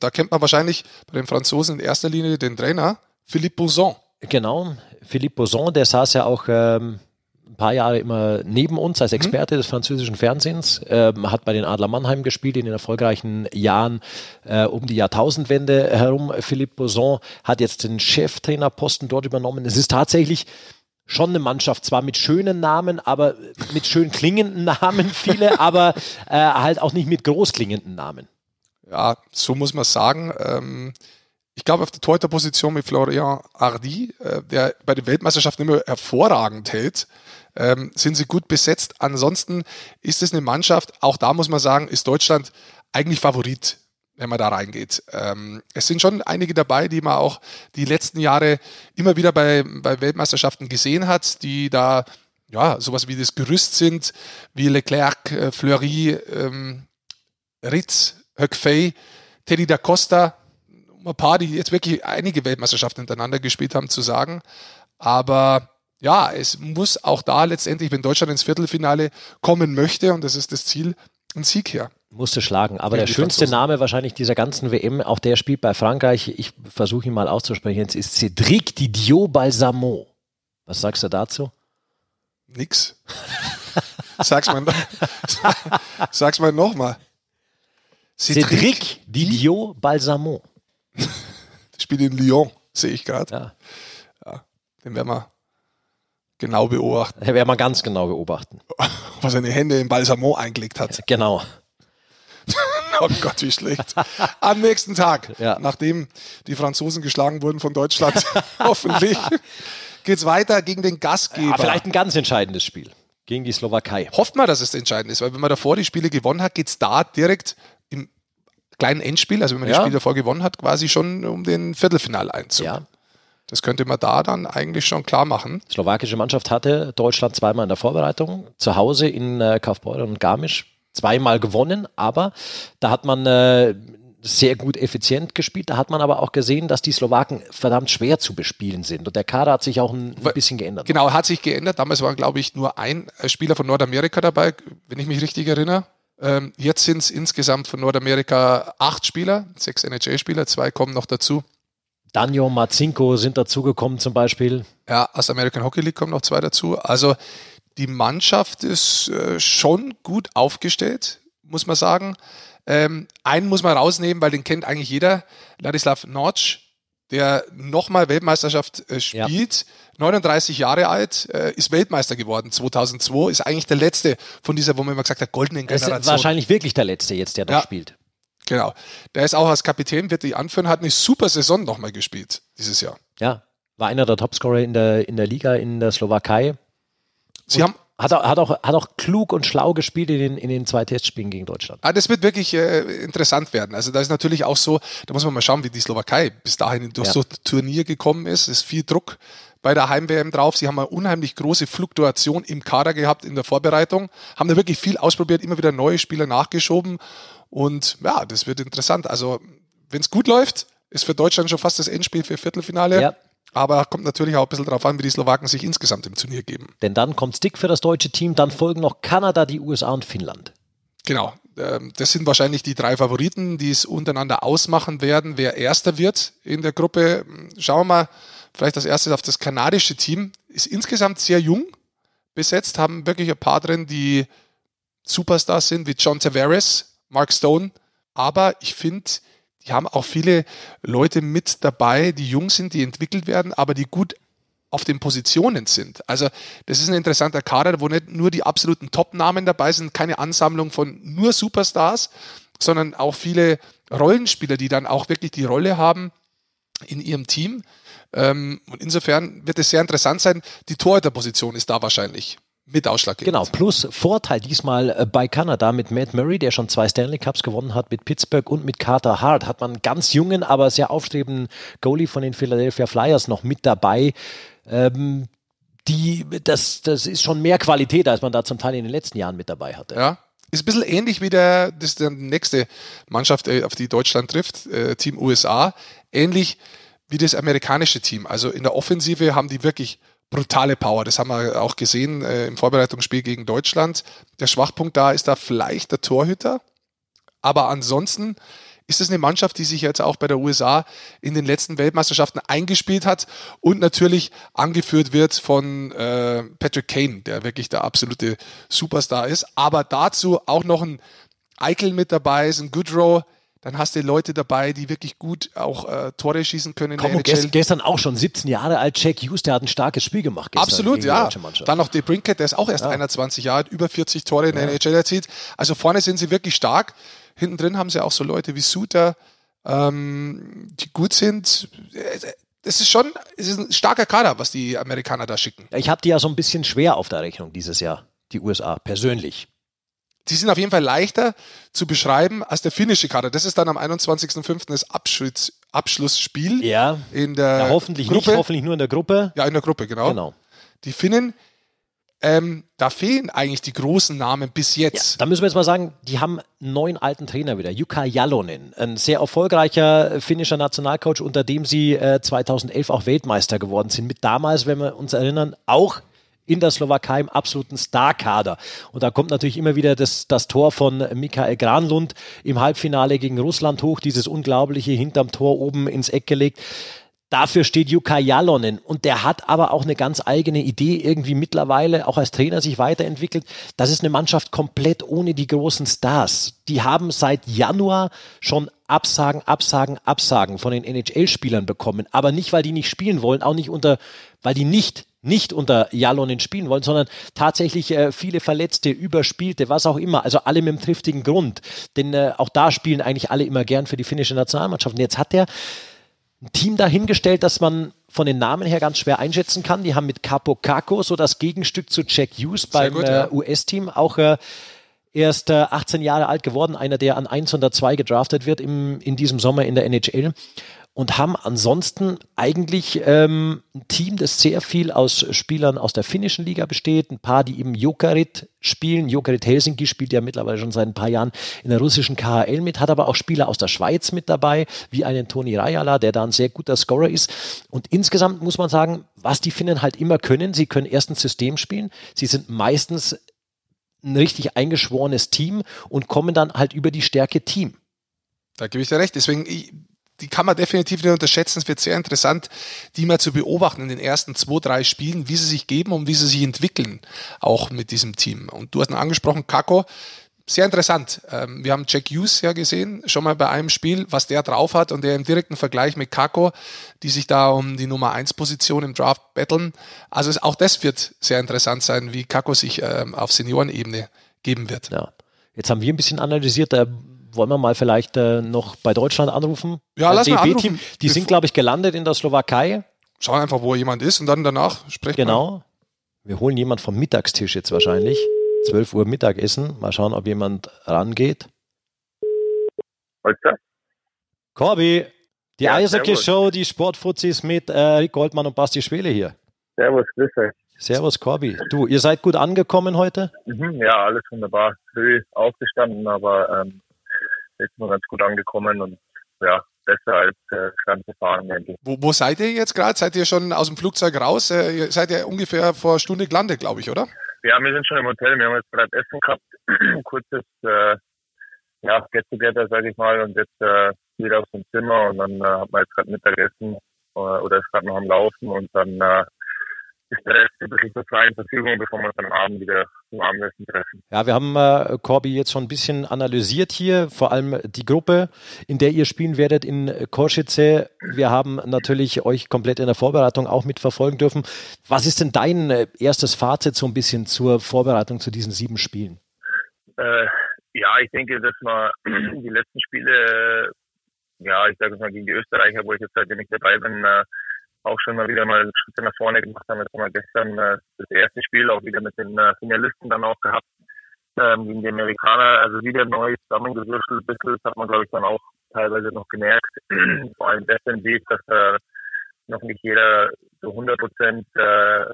[0.00, 3.96] Da kennt man wahrscheinlich bei den Franzosen in erster Linie den Trainer, Philippe Bouzon.
[4.28, 7.00] Genau, Philippe Boson, der saß ja auch ähm,
[7.52, 9.16] ein paar Jahre immer neben uns als mhm.
[9.16, 9.58] Experte mhm.
[9.58, 14.00] des französischen Fernsehens, ähm, hat bei den Adler Mannheim gespielt in den erfolgreichen Jahren
[14.44, 16.32] äh, um die Jahrtausendwende herum.
[16.40, 19.66] Philippe Boson hat jetzt den Cheftrainerposten dort übernommen.
[19.66, 20.46] Es ist tatsächlich
[21.04, 23.34] schon eine Mannschaft, zwar mit schönen Namen, aber
[23.74, 25.94] mit schön klingenden Namen viele, aber
[26.30, 28.28] äh, halt auch nicht mit groß klingenden Namen.
[28.88, 30.32] Ja, so muss man sagen.
[30.38, 30.94] Ähm
[31.54, 36.72] ich glaube, auf der Torhüterposition mit Florian Hardy, äh, der bei den Weltmeisterschaften immer hervorragend
[36.72, 37.06] hält,
[37.56, 38.94] ähm, sind sie gut besetzt.
[38.98, 39.64] Ansonsten
[40.00, 42.52] ist es eine Mannschaft, auch da muss man sagen, ist Deutschland
[42.92, 43.78] eigentlich Favorit,
[44.16, 45.02] wenn man da reingeht.
[45.12, 47.40] Ähm, es sind schon einige dabei, die man auch
[47.76, 48.58] die letzten Jahre
[48.94, 52.04] immer wieder bei, bei Weltmeisterschaften gesehen hat, die da
[52.50, 54.12] ja sowas wie das Gerüst sind,
[54.54, 56.86] wie Leclerc, äh, Fleury, ähm,
[57.62, 58.94] Ritz, Höckfey,
[59.44, 60.36] Teddy da Costa,
[61.04, 64.42] ein paar, die jetzt wirklich einige Weltmeisterschaften hintereinander gespielt haben, zu sagen.
[64.98, 65.68] Aber
[66.00, 69.10] ja, es muss auch da letztendlich, wenn Deutschland ins Viertelfinale
[69.40, 70.94] kommen möchte, und das ist das Ziel,
[71.34, 71.90] ein Sieg her.
[72.10, 72.78] Musste schlagen.
[72.78, 73.48] Aber der schönste.
[73.48, 77.78] Name wahrscheinlich dieser ganzen WM, auch der spielt bei Frankreich, ich versuche ihn mal auszusprechen,
[77.78, 80.06] jetzt ist Cédric Didiot Balsamo.
[80.66, 81.50] Was sagst du dazu?
[82.48, 82.96] Nix.
[84.18, 84.62] sag's mal,
[86.10, 86.98] sag's mal nochmal.
[88.18, 90.42] Cédric, Cédric Didiot Balsamo.
[91.78, 93.32] Spielt in Lyon, sehe ich gerade.
[93.32, 93.52] Ja.
[94.24, 94.44] ja.
[94.84, 95.32] Den werden wir
[96.38, 97.20] genau beobachten.
[97.24, 98.60] Den werden wir ganz genau beobachten.
[99.20, 101.00] Was seine Hände in Balsamo eingelegt hat.
[101.06, 101.42] Genau.
[103.00, 103.94] oh Gott, wie schlecht.
[104.40, 105.58] Am nächsten Tag, ja.
[105.60, 106.08] nachdem
[106.48, 108.24] die Franzosen geschlagen wurden von Deutschland,
[108.58, 109.16] hoffentlich,
[110.02, 111.50] geht es weiter gegen den Gastgeber.
[111.50, 112.90] Ja, vielleicht ein ganz entscheidendes Spiel
[113.26, 114.08] gegen die Slowakei.
[114.12, 116.68] Hofft man, dass es entscheidend ist, weil wenn man davor die Spiele gewonnen hat, geht
[116.68, 117.56] es da direkt
[118.82, 119.76] kleinen Endspiel, also wenn man ja.
[119.76, 122.66] das Spiel davor gewonnen hat, quasi schon um den Viertelfinaleinzug.
[122.66, 122.82] Ja.
[123.46, 125.62] Das könnte man da dann eigentlich schon klar machen.
[125.68, 130.18] Die slowakische Mannschaft hatte Deutschland zweimal in der Vorbereitung, zu Hause in äh, Kaufbeuren und
[130.18, 132.32] Garmisch zweimal gewonnen, aber
[132.80, 133.76] da hat man äh,
[134.20, 135.70] sehr gut effizient gespielt.
[135.70, 139.06] Da hat man aber auch gesehen, dass die Slowaken verdammt schwer zu bespielen sind.
[139.06, 140.86] Und der Kader hat sich auch ein, ein bisschen geändert.
[140.86, 141.78] Genau, hat sich geändert.
[141.78, 144.54] Damals war, glaube ich, nur ein Spieler von Nordamerika dabei,
[144.88, 145.84] wenn ich mich richtig erinnere.
[146.22, 151.42] Ähm, jetzt sind es insgesamt von Nordamerika acht Spieler, sechs NHL-Spieler, zwei kommen noch dazu.
[152.12, 154.64] Daniel Marzinko sind dazugekommen zum Beispiel.
[154.88, 156.78] Ja, aus der American Hockey League kommen noch zwei dazu.
[156.78, 157.16] Also
[157.78, 162.16] die Mannschaft ist äh, schon gut aufgestellt, muss man sagen.
[162.66, 165.24] Ähm, einen muss man rausnehmen, weil den kennt eigentlich jeder.
[165.60, 166.71] Ladislav Notch,
[167.12, 169.60] der nochmal Weltmeisterschaft äh, spielt.
[169.60, 169.72] Ja.
[169.98, 174.82] 39 Jahre alt, äh, ist Weltmeister geworden 2002, ist eigentlich der letzte von dieser, wo
[174.82, 176.00] man immer gesagt hat, goldenen Generation.
[176.00, 177.62] Ist wahrscheinlich wirklich der letzte jetzt, der noch ja.
[177.62, 177.94] spielt.
[178.46, 178.74] Genau.
[179.14, 182.80] Der ist auch als Kapitän, wird die anführen, hat eine super Saison nochmal gespielt dieses
[182.80, 182.98] Jahr.
[183.20, 183.42] Ja,
[183.76, 186.54] war einer der Topscorer in der, in der Liga in der Slowakei.
[187.46, 190.48] Sie haben hat, auch, hat, auch, hat auch klug und schlau gespielt in den, in
[190.48, 191.80] den zwei Testspielen gegen Deutschland.
[191.84, 193.74] Ah, das wird wirklich äh, interessant werden.
[193.74, 196.56] Also da ist natürlich auch so, da muss man mal schauen, wie die Slowakei bis
[196.56, 197.12] dahin durch ja.
[197.12, 198.42] so ein Turnier gekommen ist.
[198.42, 199.18] Es ist viel Druck
[199.62, 200.56] bei der Heim-WM drauf.
[200.56, 204.78] Sie haben eine unheimlich große Fluktuation im Kader gehabt in der Vorbereitung, haben da wirklich
[204.78, 206.98] viel ausprobiert, immer wieder neue Spieler nachgeschoben
[207.48, 209.08] und ja, das wird interessant.
[209.08, 209.40] Also
[209.90, 213.00] wenn es gut läuft, ist für Deutschland schon fast das Endspiel für Viertelfinale.
[213.00, 213.14] Ja.
[213.52, 216.42] Aber kommt natürlich auch ein bisschen darauf an, wie die Slowaken sich insgesamt im Turnier
[216.42, 216.74] geben.
[216.80, 220.04] Denn dann kommt Stick für das deutsche Team, dann folgen noch Kanada, die USA und
[220.04, 220.52] Finnland.
[221.04, 221.34] Genau.
[221.58, 226.32] Ähm, das sind wahrscheinlich die drei Favoriten, die es untereinander ausmachen werden, wer Erster wird
[226.44, 227.26] in der Gruppe.
[227.58, 228.08] Schauen wir mal,
[228.54, 230.32] vielleicht als erstes auf das kanadische Team.
[230.48, 231.66] Ist insgesamt sehr jung
[232.34, 234.26] besetzt, haben wirklich ein paar drin, die
[235.04, 237.70] Superstars sind, wie John Tavares, Mark Stone.
[238.14, 239.10] Aber ich finde,
[239.66, 240.44] die haben auch viele
[240.82, 244.14] Leute mit dabei, die jung sind, die entwickelt werden, aber die gut
[244.70, 246.08] auf den Positionen sind.
[246.08, 246.28] Also
[246.66, 250.70] das ist ein interessanter Kader, wo nicht nur die absoluten Top-Namen dabei sind, keine Ansammlung
[250.70, 252.10] von nur Superstars,
[252.58, 253.58] sondern auch viele
[253.90, 256.10] Rollenspieler, die dann auch wirklich die Rolle haben
[256.86, 257.62] in ihrem Team.
[258.14, 260.42] Ähm, und insofern wird es sehr interessant sein.
[260.68, 263.34] Die Torhüterposition ist da wahrscheinlich mit ausschlaggebend.
[263.34, 267.42] Genau, plus Vorteil diesmal äh, bei Kanada mit Matt Murray, der schon zwei Stanley Cups
[267.42, 270.90] gewonnen hat, mit Pittsburgh und mit Carter Hart, hat man einen ganz jungen, aber sehr
[270.90, 271.48] aufstrebenden
[271.80, 274.14] Goalie von den Philadelphia Flyers noch mit dabei.
[274.66, 275.26] Ähm,
[275.88, 279.18] die, das, das ist schon mehr Qualität, als man da zum Teil in den letzten
[279.18, 279.96] Jahren mit dabei hatte.
[279.96, 280.18] Ja,
[280.52, 282.68] ist ein bisschen ähnlich wie der, das die nächste
[283.08, 285.74] Mannschaft, äh, auf die Deutschland trifft, äh, Team USA.
[286.12, 286.58] Ähnlich
[287.08, 288.26] wie das amerikanische Team.
[288.26, 289.98] Also in der Offensive haben die wirklich
[290.32, 291.04] brutale Power.
[291.04, 294.02] Das haben wir auch gesehen äh, im Vorbereitungsspiel gegen Deutschland.
[294.40, 296.60] Der Schwachpunkt da ist da vielleicht der Torhüter.
[297.42, 298.34] Aber ansonsten
[298.86, 300.84] ist es eine Mannschaft, die sich jetzt auch bei der USA
[301.20, 303.26] in den letzten Weltmeisterschaften eingespielt hat
[303.60, 308.36] und natürlich angeführt wird von äh, Patrick Kane, der wirklich der absolute
[308.68, 309.46] Superstar ist.
[309.54, 311.00] Aber dazu auch noch ein
[311.58, 313.22] Eichel mit dabei ist, ein Goodrow,
[313.62, 316.98] dann hast du Leute dabei, die wirklich gut auch äh, Tore schießen können.
[316.98, 317.48] Komm, NHL.
[317.48, 320.56] gestern auch schon 17 Jahre alt, Jack Hughes, der hat ein starkes Spiel gemacht.
[320.56, 321.28] Absolut, ja.
[321.64, 322.90] Dann noch De Brinkett, der ist auch erst ja.
[322.90, 324.70] 21 Jahre alt, über 40 Tore in der ja.
[324.72, 325.28] NHL erzielt.
[325.56, 326.94] Also vorne sind sie wirklich stark.
[327.36, 329.16] Hinten drin haben sie auch so Leute wie Suter,
[329.64, 331.68] ähm, die gut sind.
[332.62, 335.68] Das ist schon es ist ein starker Kader, was die Amerikaner da schicken.
[335.70, 338.80] Ich habe die ja so ein bisschen schwer auf der Rechnung dieses Jahr, die USA,
[338.80, 339.46] persönlich.
[340.28, 341.34] Die sind auf jeden Fall leichter
[341.72, 343.30] zu beschreiben als der finnische Kader.
[343.30, 344.66] Das ist dann am 21.05.
[344.68, 346.64] das Abschluss, Abschlussspiel.
[346.64, 346.98] Ja.
[347.10, 348.30] In der ja, hoffentlich Gruppe.
[348.30, 349.32] nicht, hoffentlich nur in der Gruppe.
[349.36, 350.08] Ja, in der Gruppe, genau.
[350.10, 350.34] genau.
[350.84, 351.34] Die Finnen,
[352.24, 355.14] ähm, da fehlen eigentlich die großen Namen bis jetzt.
[355.14, 358.04] Ja, da müssen wir jetzt mal sagen, die haben einen neuen alten Trainer wieder, Jukka
[358.04, 364.06] Jalonen, ein sehr erfolgreicher finnischer Nationalcoach, unter dem sie äh, 2011 auch Weltmeister geworden sind.
[364.06, 366.00] Mit damals, wenn wir uns erinnern, auch
[366.46, 368.58] in der Slowakei im absoluten Starkader.
[368.92, 373.38] Und da kommt natürlich immer wieder das, das Tor von Michael Granlund im Halbfinale gegen
[373.38, 376.58] Russland hoch, dieses unglaubliche hinterm Tor oben ins Eck gelegt.
[377.32, 382.06] Dafür steht Jukka Jalonen und der hat aber auch eine ganz eigene Idee irgendwie mittlerweile
[382.06, 383.46] auch als Trainer sich weiterentwickelt.
[383.78, 386.60] Das ist eine Mannschaft komplett ohne die großen Stars.
[386.68, 392.62] Die haben seit Januar schon Absagen, Absagen, Absagen von den NHL-Spielern bekommen, aber nicht, weil
[392.62, 393.96] die nicht spielen wollen, auch nicht unter,
[394.42, 399.86] weil die nicht nicht unter Jalonen spielen wollen, sondern tatsächlich äh, viele Verletzte, Überspielte, was
[399.86, 400.24] auch immer.
[400.24, 401.62] Also alle mit einem triftigen Grund.
[401.96, 404.96] Denn äh, auch da spielen eigentlich alle immer gern für die finnische Nationalmannschaft.
[404.96, 405.46] Und jetzt hat er
[406.42, 409.84] ein Team dahingestellt, das man von den Namen her ganz schwer einschätzen kann.
[409.84, 413.26] Die haben mit Capo Caco so das Gegenstück zu Jack Hughes beim gut, ja.
[413.26, 414.36] äh, US-Team auch äh,
[415.12, 419.00] erst äh, 18 Jahre alt geworden, einer, der an 1 oder 2 gedraftet wird im,
[419.00, 420.32] in diesem Sommer in der NHL
[420.94, 426.44] und haben ansonsten eigentlich ähm, ein Team, das sehr viel aus Spielern aus der finnischen
[426.44, 429.08] Liga besteht, ein paar, die eben Jokerit spielen.
[429.08, 431.32] Jokerit Helsinki spielt ja mittlerweile schon seit ein paar Jahren
[431.64, 435.06] in der russischen KHL mit, hat aber auch Spieler aus der Schweiz mit dabei, wie
[435.06, 437.32] einen Toni Rajala, der da ein sehr guter Scorer ist.
[437.70, 441.56] Und insgesamt muss man sagen, was die Finnen halt immer können, sie können erstens System
[441.56, 443.18] spielen, sie sind meistens
[444.04, 447.74] ein richtig eingeschworenes Team und kommen dann halt über die Stärke Team.
[448.56, 449.14] Da gebe ich dir recht.
[449.14, 449.46] Deswegen,
[450.22, 451.58] die kann man definitiv nicht unterschätzen.
[451.58, 452.48] Es wird sehr interessant,
[452.96, 456.06] die mal zu beobachten in den ersten zwei, drei Spielen, wie sie sich geben und
[456.06, 457.00] wie sie sich entwickeln,
[457.40, 458.48] auch mit diesem Team.
[458.48, 459.84] Und du hast ihn angesprochen, Kako,
[460.46, 461.20] sehr interessant.
[461.30, 464.74] Ähm, wir haben Jack Hughes ja gesehen, schon mal bei einem Spiel, was der drauf
[464.74, 466.52] hat und der im direkten Vergleich mit Kako,
[467.02, 469.72] die sich da um die Nummer 1 Position im Draft betteln.
[470.10, 474.08] Also auch das wird sehr interessant sein, wie Kako sich ähm, auf Seniorenebene
[474.42, 474.90] geben wird.
[474.90, 475.12] Ja.
[475.54, 476.72] Jetzt haben wir ein bisschen analysiert,
[477.32, 479.80] wollen wir mal vielleicht äh, noch bei Deutschland anrufen?
[479.98, 480.80] Ja, lass mal anrufen.
[481.00, 482.84] Die sind, glaube ich, gelandet in der Slowakei.
[483.20, 485.62] Schauen einfach, wo jemand ist und dann danach sprechen Genau.
[486.24, 488.18] Wir holen jemand vom Mittagstisch jetzt wahrscheinlich.
[488.66, 489.76] 12 Uhr Mittagessen.
[489.80, 491.48] Mal schauen, ob jemand rangeht.
[493.24, 493.56] Heute?
[494.54, 495.06] Corby,
[495.58, 499.34] die ja, Eishockey-Show, die Sportfuzis mit äh, Rick Goldmann und Basti Schwele hier.
[499.76, 500.52] Servus, grüß euch.
[500.78, 501.56] Servus, Corby.
[501.70, 503.30] Du, ihr seid gut angekommen heute?
[503.46, 504.74] Mhm, ja, alles wunderbar.
[504.92, 506.80] Früh aufgestanden, aber ähm,
[507.62, 508.98] jetzt nur ganz gut angekommen und
[509.40, 511.78] ja, besser als äh, ganze Fahren, denke ich.
[511.82, 512.96] Wo, wo seid ihr jetzt gerade?
[512.96, 514.50] Seid ihr schon aus dem Flugzeug raus?
[514.50, 517.06] Äh, ihr seid ja ungefähr vor Stunde gelandet, glaube ich, oder?
[517.42, 518.38] Ja, wir sind schon im Hotel.
[518.38, 519.42] Wir haben jetzt gerade Essen gehabt.
[520.04, 520.96] Kurzes äh,
[521.82, 525.44] ja, Get-Together, sage ich mal, und jetzt äh, wieder auf dem Zimmer und dann äh,
[525.44, 526.76] hat man jetzt gerade Mittagessen
[527.16, 529.24] äh, oder ist gerade noch am Laufen und dann äh,
[530.26, 534.02] Rest ein bisschen zur freien Verfügung, bevor wir uns am Abend wieder zum Abendessen treffen.
[534.10, 538.28] Ja, wir haben äh, Corby jetzt schon ein bisschen analysiert hier, vor allem die Gruppe,
[538.66, 540.90] in der ihr spielen werdet in Korschice.
[541.14, 544.42] Wir haben natürlich euch komplett in der Vorbereitung auch mitverfolgen dürfen.
[544.88, 548.76] Was ist denn dein äh, erstes Fazit so ein bisschen zur Vorbereitung zu diesen sieben
[548.76, 549.18] Spielen?
[549.96, 550.26] Äh,
[550.74, 553.72] ja, ich denke, dass wir die letzten Spiele,
[554.38, 557.04] ja, ich sage es mal gegen die Österreicher, wo ich jetzt seitdem nicht dabei bin,
[557.04, 557.24] äh,
[557.84, 559.80] auch schon mal wieder mal Schritte nach vorne gemacht haben.
[559.80, 563.24] Jetzt haben wir gestern äh, das erste Spiel auch wieder mit den äh, Finalisten dann
[563.24, 563.66] auch gehabt
[564.40, 565.60] ähm, gegen die Amerikaner.
[565.60, 567.22] Also wieder neu zusammengewürfelt.
[567.22, 568.40] Ein bisschen, das hat man, glaube ich, dann auch
[568.72, 569.70] teilweise noch gemerkt.
[570.36, 571.78] Vor allem defensiv, dass äh,
[572.48, 575.04] noch nicht jeder zu 100 Prozent äh,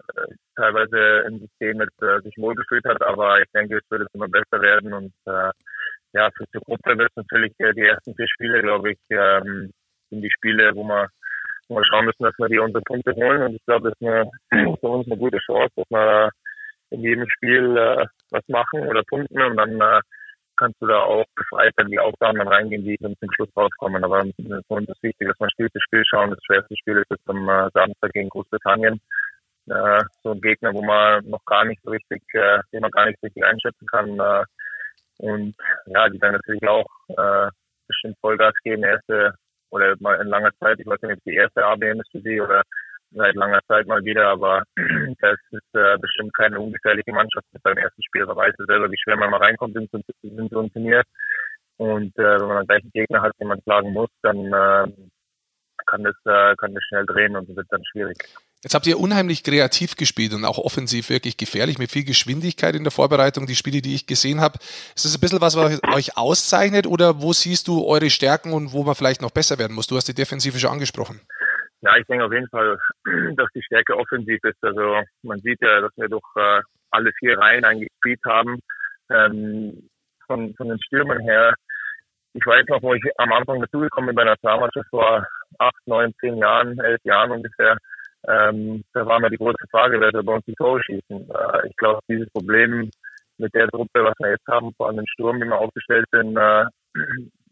[0.57, 3.03] teilweise im System mit, äh, sich wohlgefühlt hat.
[3.03, 4.93] Aber ich denke, es wird es immer besser werden.
[4.93, 5.51] Und äh,
[6.15, 9.71] ja, für die Gruppe wird es natürlich äh, die ersten vier Spiele, glaube ich, ähm,
[10.11, 11.09] sind die Spiele, wo man
[11.75, 13.43] mal schauen müssen, dass wir die unsere Punkte holen.
[13.43, 14.31] Und ich glaube, das ist eine,
[14.81, 16.31] für uns eine gute Chance, dass wir
[16.91, 20.01] in jedem Spiel äh, was machen oder punkten und dann äh,
[20.57, 24.03] kannst du da auch befreit in die Aufgaben dann reingehen, die dann zum Schluss rauskommen.
[24.03, 26.31] Aber für uns ist wichtig, dass wir Spiel für Spiel schauen.
[26.31, 29.01] Das schwerste Spiel ist jetzt am äh, Samstag gegen Großbritannien.
[29.69, 33.07] Äh, so ein Gegner, wo man noch gar nicht so richtig, äh, den man gar
[33.07, 34.19] nicht so richtig einschätzen kann.
[34.19, 34.45] Äh,
[35.19, 35.55] und
[35.87, 37.51] ja, die dann natürlich auch äh,
[37.87, 38.83] bestimmt Vollgas geben.
[38.83, 39.35] Erste
[39.71, 42.41] oder mal in langer Zeit, ich weiß nicht, ob die erste ABM ist für sie
[42.41, 42.63] oder
[43.13, 44.63] seit langer Zeit mal wieder, aber
[45.21, 48.27] das ist äh, bestimmt keine ungefährliche Mannschaft mit seinem ersten Spiel.
[48.27, 49.89] Man weiß selber, wie schwer man mal reinkommt in,
[50.23, 51.03] in so ein Turnier.
[51.79, 54.93] Und äh, wenn man dann gleich einen Gegner hat, den man schlagen muss, dann äh,
[55.87, 58.19] kann das, äh, kann das schnell drehen und wird dann schwierig.
[58.63, 62.83] Jetzt habt ihr unheimlich kreativ gespielt und auch offensiv wirklich gefährlich mit viel Geschwindigkeit in
[62.83, 63.47] der Vorbereitung.
[63.47, 64.59] Die Spiele, die ich gesehen habe,
[64.97, 68.73] ist das ein bisschen was, was euch auszeichnet oder wo siehst du eure Stärken und
[68.73, 69.87] wo man vielleicht noch besser werden muss?
[69.87, 71.21] Du hast die Defensive schon angesprochen.
[71.83, 72.79] Ja, ich denke auf jeden Fall,
[73.37, 74.63] dass die Stärke offensiv ist.
[74.63, 78.59] Also man sieht ja, dass wir durch äh, alle vier Reihen eigentlich gespielt haben.
[79.11, 79.89] Ähm,
[80.29, 81.55] von, von den Stürmern her.
[82.35, 85.27] Ich weiß noch, wo ich am Anfang dazugekommen bin bei einer Nationalmannschaft vor
[85.59, 87.77] acht, neun, zehn Jahren, elf Jahren ungefähr
[88.27, 91.31] ähm, da war mir die große Frage, wer soll bei uns die Tore schießen.
[91.31, 92.91] Äh, ich glaube, dieses Problem
[93.39, 96.37] mit der Truppe, was wir jetzt haben, vor allem den Sturm, wie wir aufgestellt sind,
[96.37, 96.65] äh,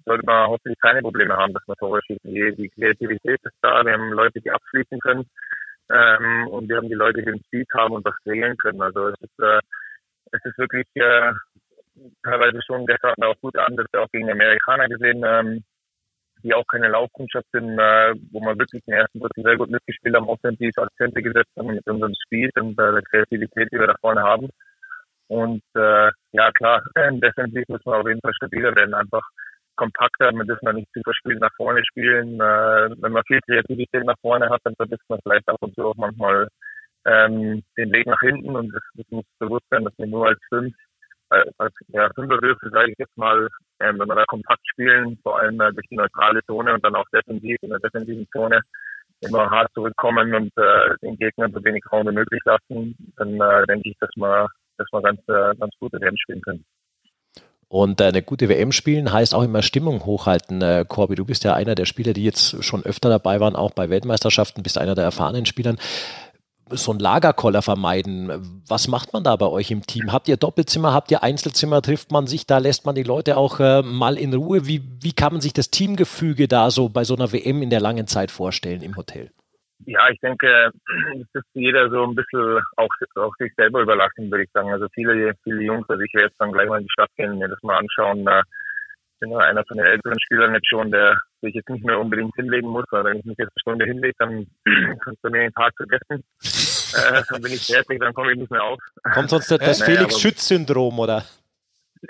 [0.04, 2.30] sollte man hoffentlich keine Probleme haben, dass wir Tore schießen.
[2.30, 5.26] Die, die Kreativität ist da, wir haben Leute, die abschließen können
[5.90, 8.82] ähm, und wir haben die Leute, die den Speed haben und was regeln können.
[8.82, 9.60] Also es ist, äh,
[10.32, 11.32] es ist wirklich äh,
[12.22, 15.64] teilweise schon gestern auch gut an, dass wir auch gegen die Amerikaner gesehen ähm,
[16.46, 20.14] die auch keine Laufkundschaft sind, äh, wo man wirklich den ersten Drittel sehr gut mitgespielt
[20.14, 23.96] haben, offensiv Akzente gesetzt haben mit unserem Spiel und äh, der Kreativität, die wir da
[24.00, 24.48] vorne haben.
[25.28, 29.26] Und äh, ja klar, defensiv muss man auf jeden Fall stabiler werden, einfach
[29.74, 32.40] kompakter, man dürfen nicht zu verspielt nach vorne spielen.
[32.40, 35.84] Äh, wenn man viel Kreativität nach vorne hat, dann vergisst man vielleicht ab und zu
[35.84, 36.48] auch manchmal
[37.06, 40.38] ähm, den Weg nach hinten und das, das muss bewusst sein, dass wir nur als
[40.48, 40.74] fünf
[41.28, 43.48] als ja, Fünferwürfel, sage ich jetzt mal,
[43.80, 46.94] ähm, wenn wir da kompakt spielen, vor allem äh, durch die neutrale Zone und dann
[46.94, 48.60] auch defensiv in der defensiven Zone
[49.20, 53.66] immer hart zurückkommen und äh, den Gegner so wenig Raum wie möglich lassen, dann äh,
[53.66, 56.64] denke ich, dass wir, dass wir ganz, äh, ganz gute WM spielen können.
[57.68, 60.62] Und äh, eine gute WM spielen heißt auch immer Stimmung hochhalten.
[60.62, 63.72] Äh, Corby, du bist ja einer der Spieler, die jetzt schon öfter dabei waren, auch
[63.72, 65.78] bei Weltmeisterschaften, bist einer der erfahrenen Spielern
[66.70, 68.62] so ein Lagerkoller vermeiden.
[68.68, 70.12] Was macht man da bei euch im Team?
[70.12, 73.60] Habt ihr Doppelzimmer, habt ihr Einzelzimmer, trifft man sich da, lässt man die Leute auch
[73.60, 74.66] äh, mal in Ruhe?
[74.66, 77.80] Wie, wie kann man sich das Teamgefüge da so bei so einer WM in der
[77.80, 79.30] langen Zeit vorstellen im Hotel?
[79.84, 80.70] Ja, ich denke,
[81.20, 84.72] es ist jeder so ein bisschen auch, auch sich selber überlassen, würde ich sagen.
[84.72, 87.38] Also viele, viele Jungs, also ich werde jetzt dann gleich mal in die Stadt gehen
[87.38, 88.26] mir das mal anschauen.
[89.20, 92.34] Bin ja einer von den älteren Spielern jetzt schon, der sich jetzt nicht mehr unbedingt
[92.34, 94.46] hinlegen muss, weil wenn ich mich jetzt eine Stunde hinlege, dann
[95.04, 96.24] kannst du mir den Tag vergessen.
[96.96, 98.78] äh, dann bin ich fertig, dann komme ich nicht mehr auf.
[99.14, 101.24] Kommt sonst das naja, Felix-Schütz-Syndrom, oder?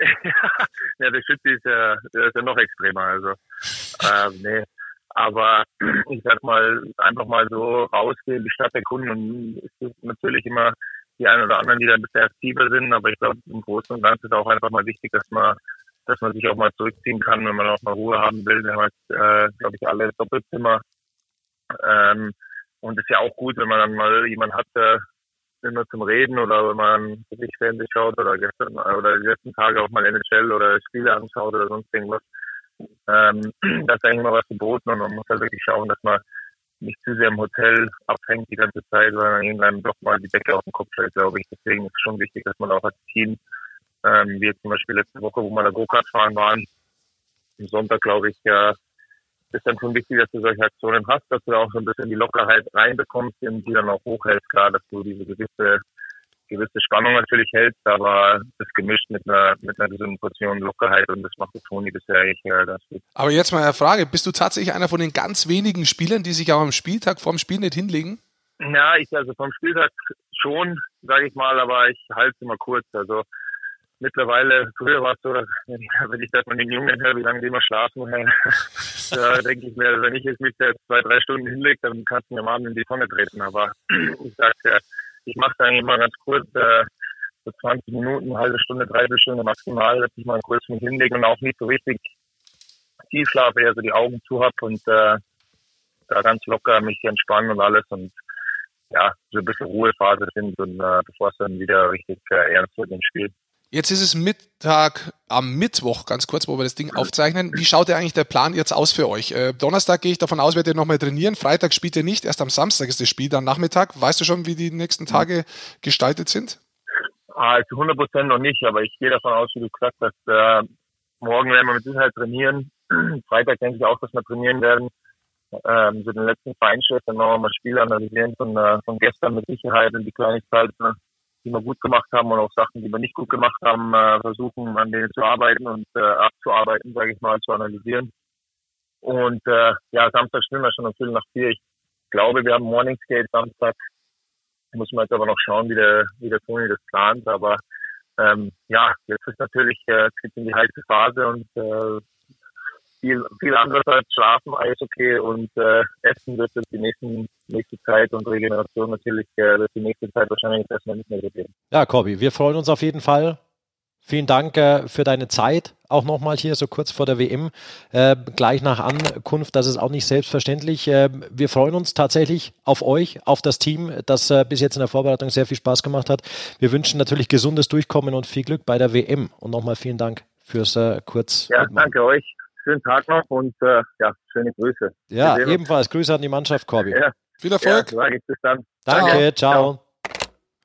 [0.99, 4.63] ja, der Schütz ist ja, ist ja noch extremer, also, ähm, nee.
[5.09, 5.63] Aber
[6.09, 10.73] ich sag mal, einfach mal so rausgehen, die Stadt erkunden und es ist natürlich immer
[11.19, 13.95] die einen oder anderen, die da ein bisschen aktiver sind, aber ich glaube, im Großen
[13.95, 15.55] und Ganzen ist auch einfach mal wichtig, dass man,
[16.07, 18.63] dass man sich auch mal zurückziehen kann, wenn man auch mal Ruhe haben will.
[18.63, 20.81] Wir haben jetzt, äh, glaube ich, alle Doppelzimmer.
[21.83, 22.31] Ähm,
[22.79, 24.99] und ist ja auch gut, wenn man dann mal jemanden hat, der
[25.63, 29.81] immer zum Reden oder wenn man wirklich Fernsehen schaut oder gestern oder die letzten Tage
[29.81, 32.21] auch mal NHL oder Spiele anschaut oder sonst irgendwas.
[33.07, 33.41] Ähm,
[33.87, 36.19] da ist eigentlich immer was geboten und man muss halt wirklich schauen, dass man
[36.79, 40.55] nicht zu sehr im Hotel abhängt die ganze Zeit, sondern irgendwann doch mal die Decke
[40.55, 41.47] auf den Kopf fällt, glaube ich.
[41.49, 43.37] Deswegen ist es schon wichtig, dass man auch als Team,
[44.07, 46.63] ähm, wie jetzt zum Beispiel letzte Woche, wo wir da Go-Kart fahren waren,
[47.59, 48.73] am Sonntag, glaube ich, ja,
[49.51, 51.85] ist dann schon wichtig, dass du solche Aktionen hast, dass du da auch so ein
[51.85, 54.49] bisschen die Lockerheit reinbekommst und die dann auch hochhältst.
[54.49, 55.79] Klar, dass du diese gewisse
[56.47, 61.21] gewisse Spannung natürlich hältst, aber das gemischt mit einer, mit einer gesunden Portion Lockerheit und
[61.23, 63.01] das macht der Toni bisher eigentlich äh, ganz gut.
[63.13, 66.33] Aber jetzt mal eine Frage, bist du tatsächlich einer von den ganz wenigen Spielern, die
[66.33, 68.19] sich auch am Spieltag vorm Spiel nicht hinlegen?
[68.59, 69.91] Ja, ich also vom Spieltag
[70.35, 72.85] schon, sage ich mal, aber ich halte es immer kurz.
[72.93, 73.23] Also
[73.99, 77.41] mittlerweile, früher war es so, dass, wenn ich das von den Jungen höre, wie lange
[77.41, 78.05] die immer schlafen,
[79.11, 82.29] da denke ich mir, wenn ich jetzt mich jetzt zwei, drei Stunden hinlege, dann kannst
[82.29, 83.41] du mir mal in die Tonne treten.
[83.41, 84.77] Aber ich sage ja,
[85.25, 86.85] ich mache es eigentlich immer ganz kurz, äh,
[87.45, 91.15] so 20 Minuten, eine halbe Stunde, dreiviertel Stunde maximal, dass ich mal kurz mich hinlege
[91.15, 91.99] und auch nicht so richtig
[93.09, 95.17] tief schlafe, eher so die Augen zu habe und äh,
[96.09, 98.11] da ganz locker mich entspannen und alles und
[98.89, 102.77] ja, so ein bisschen Ruhephase sind und äh, bevor es dann wieder richtig äh, ernst
[102.77, 103.29] wird im Spiel.
[103.69, 107.51] Jetzt ist es Mittag am Mittwoch, ganz kurz, wo wir das Ding aufzeichnen.
[107.53, 109.33] Wie schaut eigentlich der Plan jetzt aus für euch?
[109.33, 111.35] Äh, Donnerstag gehe ich davon aus, werdet ihr nochmal trainieren.
[111.35, 113.99] Freitag spielt ihr nicht, erst am Samstag ist das Spiel, dann Nachmittag.
[113.99, 115.43] Weißt du schon, wie die nächsten Tage
[115.81, 116.61] gestaltet sind?
[117.35, 120.15] Ah, zu 100 Prozent noch nicht, aber ich gehe davon aus, wie du gesagt hast,
[120.27, 120.65] äh,
[121.19, 122.71] morgen werden wir mit Sicherheit trainieren.
[123.27, 124.87] Freitag denke ich auch, dass wir trainieren werden.
[125.51, 129.45] Ähm, so den letzten Feinschritt, dann noch mal Spiel analysieren von, äh, von gestern mit
[129.45, 130.95] Sicherheit und die Kleinigkeiten
[131.47, 134.19] die wir gut gemacht haben und auch Sachen, die wir nicht gut gemacht haben, äh,
[134.19, 138.11] versuchen an denen zu arbeiten und äh, abzuarbeiten, sage ich mal, zu analysieren.
[138.99, 141.49] Und äh, ja, Samstag spielen wir schon um Viertel nach vier.
[141.49, 141.61] Ich
[142.11, 143.75] glaube, wir haben Morningsgate Samstag.
[144.73, 147.27] Muss man jetzt aber noch schauen, wie der, wie der Toni das plant.
[147.27, 147.55] Aber
[148.19, 152.01] ähm, ja, jetzt ist natürlich äh, in die heiße Phase und äh,
[152.99, 158.13] viel, viel anderes als Schlafen, Eishockey und äh, Essen wird es die nächsten, nächste Zeit
[158.13, 161.53] und Regeneration natürlich äh, wird die nächste Zeit wahrscheinlich erstmal nicht mehr so geben.
[161.71, 163.37] Ja, Corby, wir freuen uns auf jeden Fall.
[163.99, 165.75] Vielen Dank äh, für deine Zeit.
[165.89, 167.49] Auch nochmal hier so kurz vor der WM.
[167.91, 170.87] Äh, gleich nach Ankunft, das ist auch nicht selbstverständlich.
[170.87, 174.79] Äh, wir freuen uns tatsächlich auf euch, auf das Team, das äh, bis jetzt in
[174.79, 176.21] der Vorbereitung sehr viel Spaß gemacht hat.
[176.59, 179.29] Wir wünschen natürlich gesundes Durchkommen und viel Glück bei der WM.
[179.39, 181.49] Und nochmal vielen Dank fürs äh, kurz.
[181.49, 182.23] Ja, danke euch
[182.67, 184.91] schönen Tag noch und äh, ja, schöne Grüße.
[185.09, 185.89] Ja, ebenfalls.
[185.89, 186.91] Grüße an die Mannschaft, Corby.
[186.91, 187.11] Ja.
[187.39, 187.91] Viel Erfolg.
[187.91, 188.65] Ja, bis dann.
[188.85, 189.53] Danke, ciao.
[189.53, 189.87] ciao.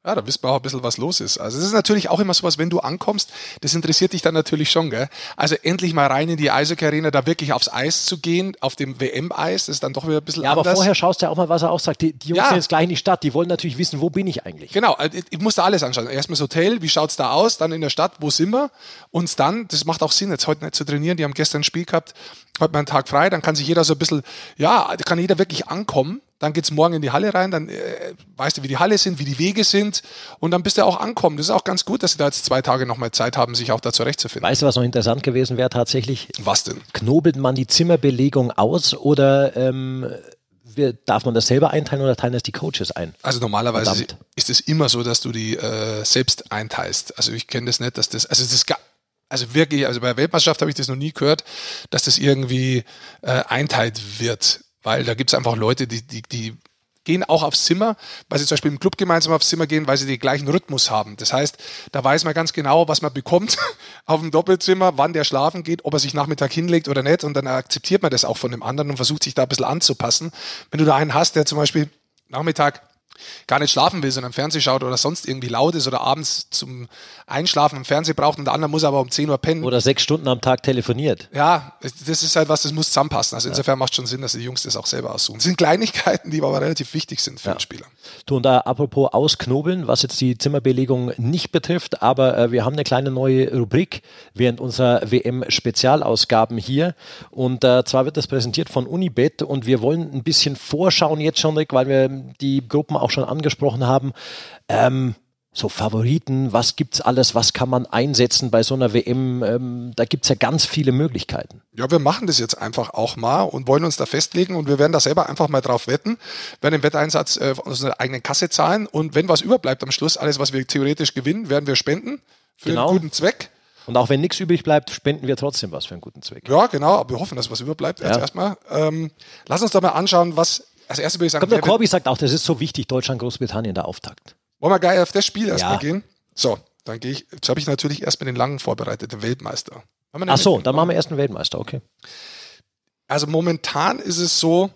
[0.04, 1.38] Ja, da wissen wir auch ein bisschen, was los ist.
[1.38, 4.68] Also es ist natürlich auch immer sowas, wenn du ankommst, das interessiert dich dann natürlich
[4.68, 5.08] schon, gell?
[5.36, 9.00] Also endlich mal rein in die Eishockey-Arena, da wirklich aufs Eis zu gehen, auf dem
[9.00, 10.66] WM-Eis, das ist dann doch wieder ein bisschen ja, anders.
[10.66, 12.00] aber vorher schaust du ja auch mal, was er auch sagt.
[12.00, 12.48] Die, die Jungs ja.
[12.48, 14.72] sind jetzt gleich in die Stadt, die wollen natürlich wissen, wo bin ich eigentlich?
[14.72, 16.08] Genau, also ich muss da alles anschauen.
[16.08, 17.58] Erstmal das Hotel, wie schaut's da aus?
[17.58, 18.72] Dann in der Stadt, wo sind wir?
[19.12, 21.64] Und dann, das macht auch Sinn, jetzt heute nicht zu trainieren, die haben gestern ein
[21.64, 22.14] Spiel gehabt,
[22.58, 24.22] heute mal einen Tag frei, dann kann sich jeder so ein bisschen,
[24.56, 27.68] ja, da kann jeder wirklich ankommen dann geht es morgen in die Halle rein, dann
[27.68, 30.02] äh, weißt du, wie die Halle sind, wie die Wege sind
[30.40, 31.36] und dann bist du auch ankommen.
[31.36, 33.70] Das ist auch ganz gut, dass sie da jetzt zwei Tage nochmal Zeit haben, sich
[33.70, 34.48] auch da zurechtzufinden.
[34.48, 36.28] Weißt du, was noch interessant gewesen wäre tatsächlich?
[36.42, 36.80] Was denn?
[36.94, 40.10] Knobelt man die Zimmerbelegung aus oder ähm,
[41.06, 43.14] darf man das selber einteilen oder teilen das die Coaches ein?
[43.22, 44.16] Also normalerweise Verdammt.
[44.34, 47.16] ist es immer so, dass du die äh, selbst einteilst.
[47.18, 48.66] Also ich kenne das nicht, dass das, also das ist
[49.28, 51.44] also wirklich, also bei der Weltmeisterschaft habe ich das noch nie gehört,
[51.90, 52.84] dass das irgendwie
[53.22, 54.60] äh, einteilt wird.
[54.82, 56.56] Weil da gibt es einfach Leute, die, die, die
[57.04, 57.96] gehen auch aufs Zimmer,
[58.28, 60.90] weil sie zum Beispiel im Club gemeinsam aufs Zimmer gehen, weil sie den gleichen Rhythmus
[60.90, 61.16] haben.
[61.16, 61.58] Das heißt,
[61.90, 63.56] da weiß man ganz genau, was man bekommt
[64.06, 67.24] auf dem Doppelzimmer, wann der schlafen geht, ob er sich Nachmittag hinlegt oder nicht.
[67.24, 69.64] Und dann akzeptiert man das auch von dem anderen und versucht sich da ein bisschen
[69.64, 70.32] anzupassen.
[70.70, 71.90] Wenn du da einen hast, der zum Beispiel
[72.28, 72.82] Nachmittag
[73.46, 76.88] gar nicht schlafen will, sondern Fernseh schaut oder sonst irgendwie laut ist oder abends zum
[77.26, 79.64] Einschlafen im Fernsehen braucht und der andere muss aber um 10 Uhr pennen.
[79.64, 81.28] Oder sechs Stunden am Tag telefoniert.
[81.32, 83.36] Ja, das ist halt was, das muss zusammenpassen.
[83.36, 83.76] Also insofern ja.
[83.76, 85.38] macht schon Sinn, dass die Jungs das auch selber aussuchen.
[85.38, 87.54] Das sind Kleinigkeiten, die aber relativ wichtig sind für ja.
[87.54, 87.86] den Spieler.
[88.26, 92.74] Du, und da apropos ausknobeln, was jetzt die Zimmerbelegung nicht betrifft, aber äh, wir haben
[92.74, 94.02] eine kleine neue Rubrik
[94.34, 96.94] während unserer WM-Spezialausgaben hier.
[97.30, 101.38] Und äh, zwar wird das präsentiert von Unibet und wir wollen ein bisschen vorschauen jetzt
[101.38, 102.08] schon, Rick, weil wir
[102.40, 104.12] die Gruppen auch schon angesprochen haben.
[104.68, 105.14] Ähm,
[105.54, 109.42] so Favoriten, was gibt's alles, was kann man einsetzen bei so einer WM?
[109.42, 111.60] Ähm, da gibt's ja ganz viele Möglichkeiten.
[111.76, 114.78] Ja, wir machen das jetzt einfach auch mal und wollen uns da festlegen und wir
[114.78, 116.16] werden da selber einfach mal drauf wetten,
[116.62, 120.16] werden den Wetteinsatz äh, von unserer eigenen Kasse zahlen und wenn was überbleibt am Schluss,
[120.16, 122.22] alles, was wir theoretisch gewinnen, werden wir spenden
[122.56, 122.88] für Genau.
[122.88, 123.50] einen guten Zweck.
[123.86, 126.48] Und auch wenn nichts übrig bleibt, spenden wir trotzdem was für einen guten Zweck.
[126.48, 128.00] Ja, genau, aber wir hoffen, dass was überbleibt.
[128.00, 128.16] Ja.
[128.16, 128.56] erstmal.
[128.70, 129.10] Ähm,
[129.48, 132.06] lass uns doch mal anschauen, was als erstes würde ich sagen, Komm, der Corby sagt
[132.08, 134.36] auch, das ist so wichtig, Deutschland, Großbritannien, der Auftakt.
[134.60, 135.78] wollen wir gleich auf das Spiel erstmal Ja.
[135.80, 136.04] gehen?
[136.34, 139.82] So, dann gehe ich, jetzt habe ich natürlich erst mit den langen vorbereitet, der Weltmeister.
[140.12, 141.80] Ach so, dann machen wir erst einen Weltmeister, okay.
[143.08, 144.70] Also momentan ist es so,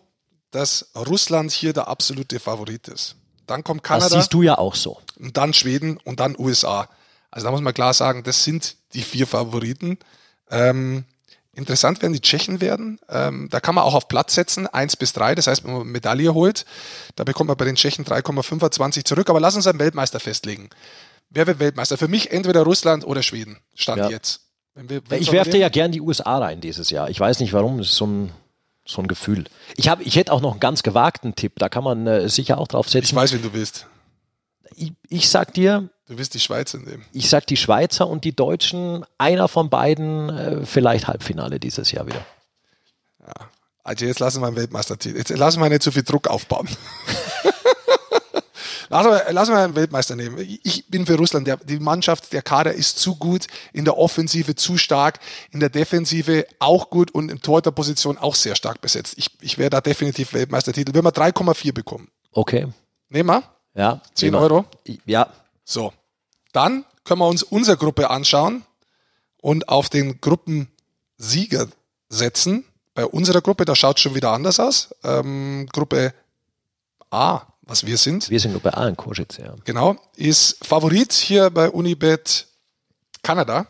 [0.51, 3.17] dass Russland hier der absolute Favorit ist.
[3.47, 4.99] Dann kommt Das Kanada siehst du ja auch so.
[5.19, 6.89] und dann Schweden und dann USA.
[7.31, 9.99] Also da muss man klar sagen, das sind die vier Favoriten.
[10.51, 11.05] Ähm,
[11.57, 13.01] interessant werden die Tschechen werden.
[13.09, 15.35] Ähm, da kann man auch auf Platz setzen, 1 bis 3.
[15.35, 16.65] Das heißt, wenn man eine Medaille holt,
[17.17, 19.29] da bekommt man bei den Tschechen 3,25 zurück.
[19.31, 20.71] Aber lass uns einen Weltmeister festlegen.
[21.31, 21.99] Wer wird Weltmeister?
[21.99, 23.59] Für mich entweder Russland oder Schweden.
[23.75, 24.09] Stand Ja.
[24.11, 24.43] jetzt.
[24.75, 27.09] Wenn wir, wenn Ich wir werfe dir reden- ja gern die USA rein dieses Jahr.
[27.11, 28.31] Ich weiß nicht warum, das ist so ein,
[28.85, 29.47] so ein Gefühl.
[29.77, 32.59] Ich, hab, ich hätte auch noch einen ganz gewagten Tipp, da kann man äh, sicher
[32.59, 33.17] auch drauf Ich setzen.
[33.17, 33.87] weiß, wen du willst.
[34.77, 37.03] Ich, ich sag dir, Du willst die Schweiz in dem.
[37.13, 42.07] ich sag die Schweizer und die Deutschen, einer von beiden äh, vielleicht Halbfinale dieses Jahr
[42.07, 42.25] wieder.
[43.83, 45.19] Also jetzt lassen wir einen Weltmeistertitel.
[45.19, 46.69] Jetzt lassen wir nicht so viel Druck aufbauen.
[48.89, 50.39] lassen, wir, lassen wir einen Weltmeister nehmen.
[50.63, 51.47] Ich bin für Russland.
[51.47, 55.19] Der, die Mannschaft, der Kader ist zu gut, in der Offensive zu stark,
[55.51, 59.15] in der Defensive auch gut und in Torhüterposition auch sehr stark besetzt.
[59.19, 60.95] Ich, ich wäre da definitiv Weltmeistertitel.
[60.95, 62.09] Wenn wir 3,4 bekommen.
[62.33, 62.69] Okay,
[63.09, 63.43] Nehmen wir?
[63.75, 64.01] ja.
[64.15, 64.41] 10 immer.
[64.41, 64.65] Euro?
[65.05, 65.29] Ja,
[65.67, 65.93] So.
[66.53, 68.65] Dann können wir uns unsere Gruppe anschauen
[69.43, 71.69] und auf den Gruppensieger
[72.09, 72.65] setzen.
[72.95, 74.95] Bei unserer Gruppe, da schaut schon wieder anders aus.
[75.05, 76.15] Ähm, Gruppe
[77.11, 79.55] A, was wir sind, wir sind nur bei allen Koschitz, ja.
[79.65, 82.47] genau, ist Favorit hier bei Unibet
[83.23, 83.67] Kanada,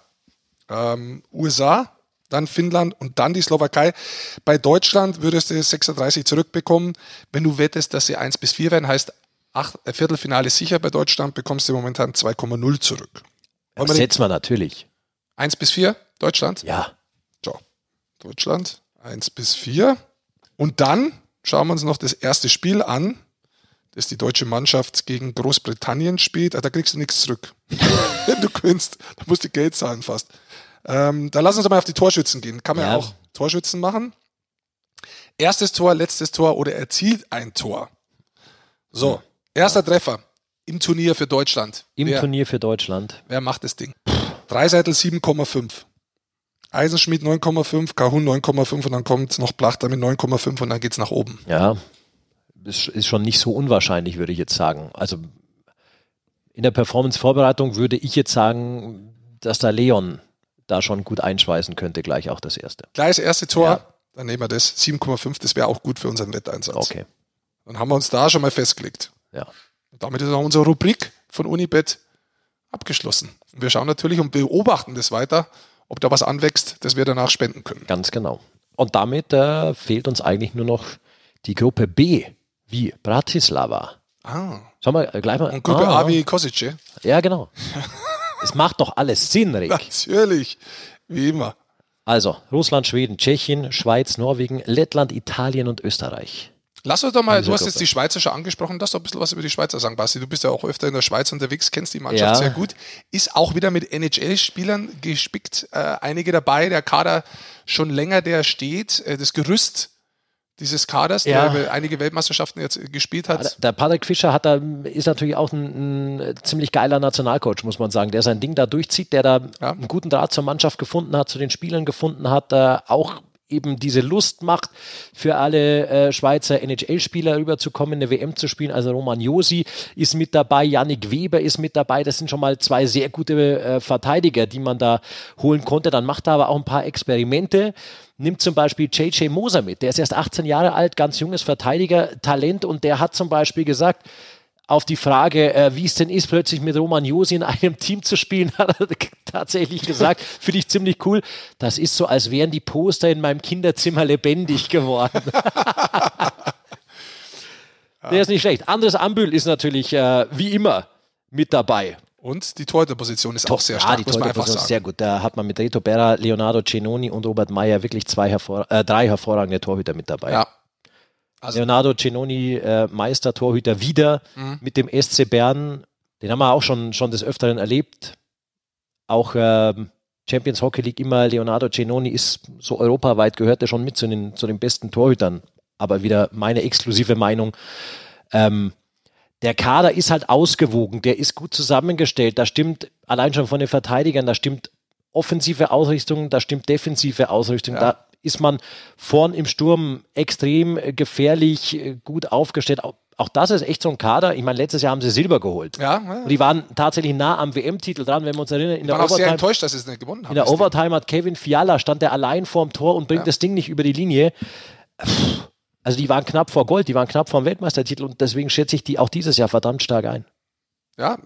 [0.68, 1.90] ähm, USA,
[2.28, 3.94] dann Finnland und dann die Slowakei.
[4.44, 6.92] Bei Deutschland würdest du 36 zurückbekommen.
[7.32, 9.12] Wenn du wettest, dass sie 1 bis 4 werden, heißt
[9.56, 13.22] acht, Viertelfinale sicher bei Deutschland, bekommst du momentan 2,0 zurück.
[13.76, 14.86] Wollen den- Setzen wir natürlich.
[15.36, 16.62] 1 bis 4, Deutschland.
[16.62, 16.92] Ja,
[17.44, 17.58] So,
[18.18, 19.96] Deutschland 1 bis 4.
[20.56, 21.12] Und dann
[21.44, 23.18] schauen wir uns noch das erste Spiel an,
[23.92, 26.54] das die deutsche Mannschaft gegen Großbritannien spielt.
[26.56, 27.54] Ah, Da kriegst du nichts zurück.
[28.26, 30.28] Wenn du gewinnst, da musst du Geld zahlen fast.
[30.86, 32.62] Ähm, dann lass uns mal auf die Torschützen gehen.
[32.62, 32.96] Kann man ja Ja.
[32.98, 34.12] auch Torschützen machen.
[35.38, 37.90] Erstes Tor, letztes Tor oder erzielt ein Tor.
[38.90, 39.22] So,
[39.56, 40.20] erster Treffer
[40.66, 41.84] im Turnier für Deutschland.
[41.94, 42.20] im Wer?
[42.20, 43.22] Turnier für Deutschland.
[43.28, 43.92] Wer macht das Ding?
[44.48, 45.84] Dreiseitel 7,5.
[46.70, 51.10] Eisenschmidt 9,5, Kahun 9,5 und dann kommt noch Plachter mit 9,5 und dann geht's nach
[51.10, 51.38] oben.
[51.48, 51.76] Ja,
[52.64, 54.90] ist, ist schon nicht so unwahrscheinlich, würde ich jetzt sagen.
[54.92, 55.18] Also
[56.52, 60.20] in der Performance-Vorbereitung würde ich jetzt sagen, dass da Leon
[60.66, 62.88] da schon gut einschweißen könnte, gleich auch das erste.
[62.92, 63.86] Gleich das erste Tor, Ja.
[64.14, 64.76] dann nehmen wir das.
[64.76, 66.74] 7,5, das wäre auch gut für unseren Wetteinsatz.
[66.76, 67.06] Okay,
[67.64, 69.12] Dann haben wir uns da schon mal festgelegt.
[69.32, 69.46] Ja.
[69.90, 71.98] Und damit ist auch unsere Rubrik von Unibet
[72.70, 73.30] abgeschlossen.
[73.52, 75.48] Und wir schauen natürlich und beobachten das weiter,
[75.88, 77.86] ob da was anwächst, das wir danach spenden können.
[77.86, 78.40] Ganz genau.
[78.76, 80.84] Und damit äh, fehlt uns eigentlich nur noch
[81.46, 82.26] die Gruppe B,
[82.66, 83.92] wie Bratislava.
[84.22, 84.58] Ah.
[84.80, 85.50] Sollen wir äh, gleich mal.
[85.52, 86.76] Und Gruppe Ah, A wie Kosice?
[87.02, 87.50] Ja, genau.
[88.42, 89.70] Es macht doch alles Sinn, Rick.
[89.70, 90.58] Natürlich,
[91.08, 91.56] wie immer.
[92.04, 96.52] Also, Russland, Schweden, Tschechien, Schweiz, Norwegen, Lettland, Italien und Österreich.
[96.86, 97.70] Lass uns doch mal, du hast Gruppe.
[97.70, 100.20] jetzt die Schweizer schon angesprochen, lass doch ein bisschen was über die Schweizer sagen, Basti.
[100.20, 102.34] Du bist ja auch öfter in der Schweiz unterwegs, kennst die Mannschaft Ja.
[102.36, 102.74] sehr gut.
[103.10, 107.24] Ist auch wieder mit NHL-Spielern gespickt, äh, einige dabei, der Kader
[107.64, 109.90] schon länger, der steht, äh, das Gerüst
[110.58, 111.50] dieses Kaders, Ja.
[111.50, 113.62] der einige Weltmeisterschaften jetzt äh, gespielt hat.
[113.62, 117.90] Der Patrick Fischer hat da, ist natürlich auch ein, ein ziemlich geiler Nationalcoach, muss man
[117.90, 119.72] sagen, der sein Ding da durchzieht, der da Ja.
[119.72, 123.78] einen guten Draht zur Mannschaft gefunden hat, zu den Spielern gefunden hat, äh, auch eben
[123.78, 124.70] diese Lust macht,
[125.14, 128.72] für alle äh, Schweizer NHL-Spieler rüberzukommen, eine WM zu spielen.
[128.72, 132.02] Also Roman Josi ist mit dabei, Yannick Weber ist mit dabei.
[132.02, 135.00] Das sind schon mal zwei sehr gute äh, Verteidiger, die man da
[135.38, 135.90] holen konnte.
[135.90, 137.72] Dann macht er aber auch ein paar Experimente.
[138.18, 139.82] Nimmt zum Beispiel JJ Moser mit.
[139.82, 143.64] Der ist erst 18 Jahre alt, ganz junges Verteidiger, Talent und der hat zum Beispiel
[143.64, 144.08] gesagt,
[144.68, 148.02] auf die Frage, äh, wie es denn ist, plötzlich mit Roman Josi in einem Team
[148.02, 148.88] zu spielen, hat er
[149.24, 151.22] tatsächlich gesagt, finde ich ziemlich cool.
[151.58, 155.22] Das ist so, als wären die Poster in meinem Kinderzimmer lebendig geworden.
[158.10, 158.68] Der ist nicht schlecht.
[158.68, 160.86] Andres Ambül ist natürlich äh, wie immer
[161.30, 161.96] mit dabei.
[162.18, 164.68] Und die Torhüterposition ist auch sehr Ja, stark, die muss man einfach Torhüterposition ist sagen.
[164.68, 164.94] sehr gut.
[165.00, 168.84] Da hat man mit Reto Berra, Leonardo Cenoni und Robert Meyer wirklich zwei hervor äh,
[168.84, 170.32] drei hervorragende Torhüter mit dabei.
[170.32, 170.46] Ja.
[171.46, 174.58] Also- Leonardo Cenoni, äh, Meistertorhüter wieder Mhm.
[174.60, 175.84] mit dem SC Bern.
[176.22, 178.14] Den haben wir auch schon, schon des Öfteren erlebt.
[179.06, 179.90] Auch ähm,
[180.28, 184.34] Champions Hockey League immer, Leonardo Cenoni ist so europaweit, gehört er schon mit zu den,
[184.34, 185.42] zu den besten Torhütern.
[185.78, 187.56] Aber wieder meine exklusive Meinung.
[188.32, 188.72] Ähm,
[189.42, 192.38] der Kader ist halt ausgewogen, der ist gut zusammengestellt.
[192.38, 194.70] Da stimmt allein schon von den Verteidigern, da stimmt
[195.12, 197.74] offensive Ausrichtung, da stimmt defensive Ausrichtung.
[197.74, 197.80] Ja.
[197.80, 198.58] Da ist man
[198.96, 202.80] vorn im Sturm extrem gefährlich, gut aufgestellt.
[203.18, 204.34] Auch das ist echt so ein Kader.
[204.34, 205.78] Ich meine, letztes Jahr haben sie Silber geholt.
[205.78, 206.22] Ja, ja.
[206.24, 208.76] Und die waren tatsächlich nah am WM-Titel dran, wenn wir uns erinnern.
[208.76, 210.32] In der Overtime, sehr enttäuscht, dass sie es nicht gewonnen haben.
[210.32, 213.24] In der Overtime hat Kevin Fiala, stand der allein vorm Tor und bringt ja.
[213.24, 214.34] das Ding nicht über die Linie.
[215.82, 218.76] Also die waren knapp vor Gold, die waren knapp vor dem Weltmeistertitel und deswegen schätze
[218.76, 220.26] ich die auch dieses Jahr verdammt stark ein.
[220.98, 221.18] Ja,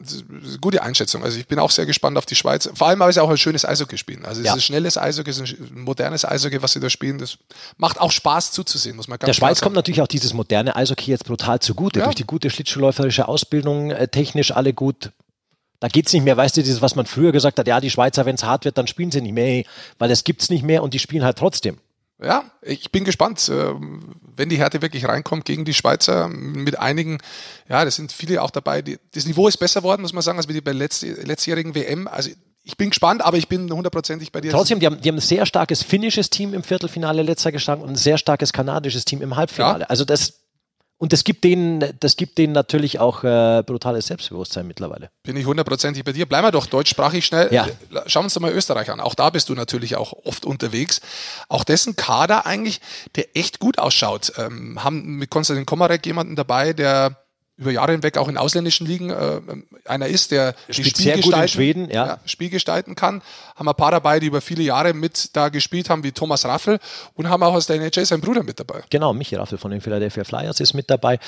[0.61, 1.23] gute Einschätzung.
[1.23, 2.69] Also ich bin auch sehr gespannt auf die Schweiz.
[2.75, 4.25] Vor allem, weil sie auch ein schönes Eishockey spielen.
[4.25, 4.53] Also es ja.
[4.53, 7.19] ist ein schnelles Eishockey, es ist ein modernes Eishockey, was sie da spielen.
[7.19, 7.39] Das
[7.77, 9.67] macht auch Spaß zuzusehen, muss man ganz Der Schweiz sagen.
[9.67, 12.01] kommt natürlich auch dieses moderne Eishockey jetzt brutal zugute.
[12.01, 12.07] Ja.
[12.07, 15.13] Durch die gute schlittschuhläuferische Ausbildung, äh, technisch alle gut.
[15.79, 17.91] Da geht es nicht mehr, weißt du, dieses, was man früher gesagt hat, ja, die
[17.91, 19.65] Schweizer, wenn es hart wird, dann spielen sie nicht mehr,
[19.99, 21.79] weil es gibt es nicht mehr und die spielen halt trotzdem
[22.23, 23.75] ja, ich bin gespannt, äh,
[24.37, 27.19] wenn die Härte wirklich reinkommt gegen die Schweizer mit einigen,
[27.69, 28.83] ja, das sind viele auch dabei.
[28.83, 32.09] das Niveau ist besser worden, muss man sagen, als bei der letztjährigen WM.
[32.09, 32.31] Also
[32.63, 34.51] ich bin gespannt, aber ich bin hundertprozentig bei dir.
[34.51, 37.95] Trotzdem, die haben, die haben ein sehr starkes finnisches Team im Viertelfinale letzter gestanden und
[37.95, 39.81] ein sehr starkes kanadisches Team im Halbfinale.
[39.81, 39.87] Ja.
[39.87, 40.41] Also das
[41.01, 45.09] und das gibt denen, das gibt denen natürlich auch äh, brutales Selbstbewusstsein mittlerweile.
[45.23, 46.27] Bin ich hundertprozentig bei dir.
[46.27, 47.49] Bleiben wir doch deutschsprachig schnell.
[47.51, 47.67] Ja.
[48.05, 49.01] Schauen wir uns doch mal Österreich an.
[49.01, 51.01] Auch da bist du natürlich auch oft unterwegs.
[51.49, 52.83] Auch dessen Kader eigentlich,
[53.17, 54.35] der echt gut ausschaut.
[54.37, 57.17] Ähm, haben mit Konstantin Komarek jemanden dabei, der
[57.61, 59.41] über Jahre hinweg auch in ausländischen Ligen äh,
[59.85, 62.07] einer ist, der die Spiel gestalten, Schweden, ja.
[62.07, 62.19] ja.
[62.25, 63.23] Spiel gestalten kann.
[63.55, 66.79] Haben ein paar dabei, die über viele Jahre mit da gespielt haben, wie Thomas Raffel
[67.15, 68.83] und haben auch aus der NHL seinen Bruder mit dabei.
[68.89, 71.19] Genau, Michi Raffel von den Philadelphia Flyers ist mit dabei.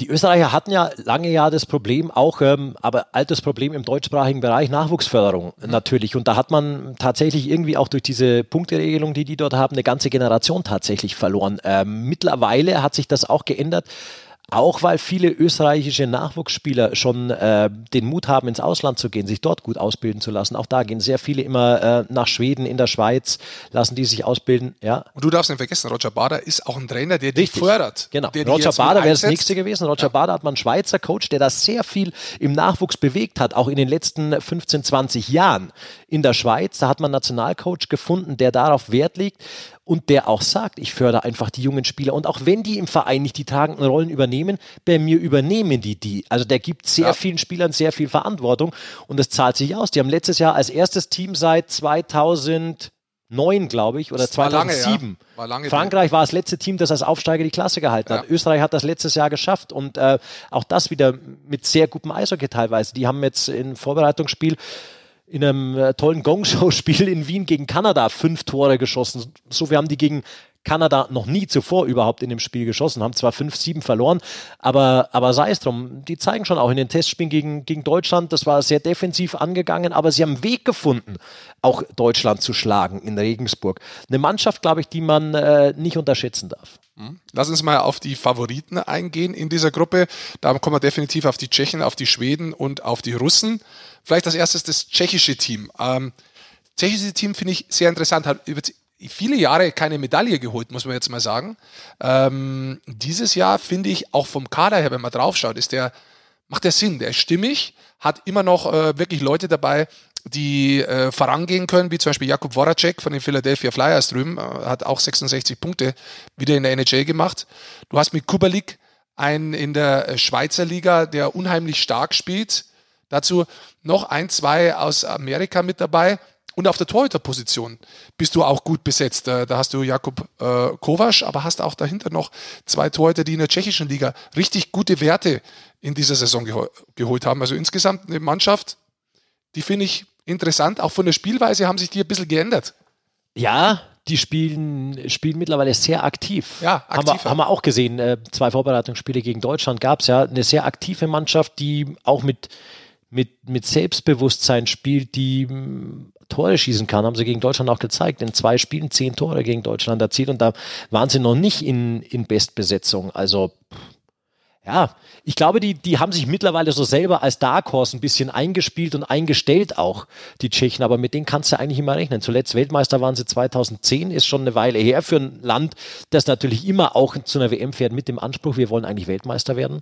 [0.00, 4.40] Die Österreicher hatten ja lange ja das Problem, auch ähm, aber altes Problem im deutschsprachigen
[4.40, 5.70] Bereich, Nachwuchsförderung mhm.
[5.70, 6.14] natürlich.
[6.14, 9.82] Und da hat man tatsächlich irgendwie auch durch diese Punkteregelung, die die dort haben, eine
[9.82, 11.58] ganze Generation tatsächlich verloren.
[11.64, 13.86] Ähm, mittlerweile hat sich das auch geändert.
[14.50, 19.42] Auch weil viele österreichische Nachwuchsspieler schon äh, den Mut haben, ins Ausland zu gehen, sich
[19.42, 20.56] dort gut ausbilden zu lassen.
[20.56, 23.38] Auch da gehen sehr viele immer äh, nach Schweden, in der Schweiz,
[23.72, 24.74] lassen die sich ausbilden.
[24.82, 25.04] Ja.
[25.12, 28.08] Und du darfst nicht vergessen, Roger Bader ist auch ein Trainer, der dich fördert.
[28.10, 28.30] Genau.
[28.46, 29.86] Roger Bader wäre das nächste gewesen.
[29.86, 30.08] Roger ja.
[30.08, 33.68] Bader hat man einen Schweizer Coach, der da sehr viel im Nachwuchs bewegt hat, auch
[33.68, 35.72] in den letzten 15, 20 Jahren
[36.08, 36.78] in der Schweiz.
[36.78, 39.44] Da hat man einen Nationalcoach gefunden, der darauf Wert legt
[39.88, 42.12] und der auch sagt, ich fördere einfach die jungen Spieler.
[42.12, 45.98] Und auch wenn die im Verein nicht die tragenden Rollen übernehmen, bei mir übernehmen die
[45.98, 46.26] die.
[46.28, 47.12] Also der gibt sehr ja.
[47.14, 48.74] vielen Spielern sehr viel Verantwortung
[49.06, 49.90] und das zahlt sich aus.
[49.90, 52.90] Die haben letztes Jahr als erstes Team seit 2009,
[53.68, 55.16] glaube ich, oder das 2007.
[55.36, 55.72] War lange, ja.
[55.72, 58.24] war Frankreich war das letzte Team, das als Aufsteiger die Klasse gehalten hat.
[58.24, 58.30] Ja.
[58.30, 60.18] Österreich hat das letztes Jahr geschafft und äh,
[60.50, 61.14] auch das wieder
[61.46, 62.92] mit sehr gutem Eishockey teilweise.
[62.92, 64.58] Die haben jetzt im Vorbereitungsspiel
[65.30, 69.32] in einem äh, tollen Gong-Show-Spiel in Wien gegen Kanada fünf Tore geschossen.
[69.50, 70.22] So, wir haben die gegen
[70.64, 74.20] Kanada noch nie zuvor überhaupt in dem Spiel geschossen, haben zwar 5-7 verloren,
[74.58, 78.32] aber, aber sei es drum, die zeigen schon auch in den Testspielen gegen, gegen Deutschland,
[78.32, 81.16] das war sehr defensiv angegangen, aber sie haben einen Weg gefunden,
[81.62, 83.80] auch Deutschland zu schlagen in Regensburg.
[84.08, 86.78] Eine Mannschaft, glaube ich, die man äh, nicht unterschätzen darf.
[86.98, 87.18] Hm?
[87.32, 90.06] Lass uns mal auf die Favoriten eingehen in dieser Gruppe.
[90.40, 93.60] Da kommen wir definitiv auf die Tschechen, auf die Schweden und auf die Russen.
[94.08, 95.70] Vielleicht als erstes das tschechische Team.
[95.78, 96.14] Ähm,
[96.78, 98.62] tschechische Team finde ich sehr interessant, hat über
[99.06, 101.58] viele Jahre keine Medaille geholt, muss man jetzt mal sagen.
[102.00, 105.92] Ähm, dieses Jahr finde ich auch vom Kader her, wenn man draufschaut, ist der,
[106.48, 109.86] macht der Sinn, der ist stimmig, hat immer noch äh, wirklich Leute dabei,
[110.24, 114.40] die äh, vorangehen können, wie zum Beispiel Jakub Voracek von den Philadelphia Flyers drüben, äh,
[114.40, 115.94] hat auch 66 Punkte
[116.38, 117.46] wieder in der NHL gemacht.
[117.90, 118.78] Du hast mit Kubalik
[119.16, 122.64] einen in der äh, Schweizer Liga, der unheimlich stark spielt.
[123.08, 123.44] Dazu
[123.82, 126.18] noch ein, zwei aus Amerika mit dabei.
[126.54, 127.78] Und auf der Torhüterposition
[128.16, 129.28] bist du auch gut besetzt.
[129.28, 132.32] Da hast du Jakub äh, Kovac, aber hast auch dahinter noch
[132.66, 135.40] zwei Torhüter, die in der tschechischen Liga richtig gute Werte
[135.80, 137.40] in dieser Saison gehol geholt haben.
[137.42, 138.76] Also insgesamt eine Mannschaft,
[139.54, 140.80] die finde ich interessant.
[140.80, 142.74] Auch von der Spielweise haben sich die ein bisschen geändert.
[143.36, 146.56] Ja, die spielen, spielen mittlerweile sehr aktiv.
[146.60, 146.96] Ja, aktiv.
[146.96, 147.98] Haben wir, haben wir auch gesehen.
[147.98, 150.22] Äh, zwei Vorbereitungsspiele gegen Deutschland gab es ja.
[150.22, 152.48] Eine sehr aktive Mannschaft, die auch mit
[153.10, 158.20] mit, mit Selbstbewusstsein spielt, die hm, Tore schießen kann, haben sie gegen Deutschland auch gezeigt.
[158.20, 160.52] In zwei Spielen zehn Tore gegen Deutschland erzielt und da
[160.90, 163.10] waren sie noch nicht in, in Bestbesetzung.
[163.12, 163.52] Also,
[164.66, 164.94] ja,
[165.24, 168.94] ich glaube, die, die haben sich mittlerweile so selber als Dark Horse ein bisschen eingespielt
[168.94, 170.06] und eingestellt auch,
[170.42, 172.20] die Tschechen, aber mit denen kannst du eigentlich immer rechnen.
[172.20, 175.74] Zuletzt Weltmeister waren sie 2010, ist schon eine Weile her für ein Land,
[176.10, 179.56] das natürlich immer auch zu einer WM fährt mit dem Anspruch, wir wollen eigentlich Weltmeister
[179.56, 179.80] werden.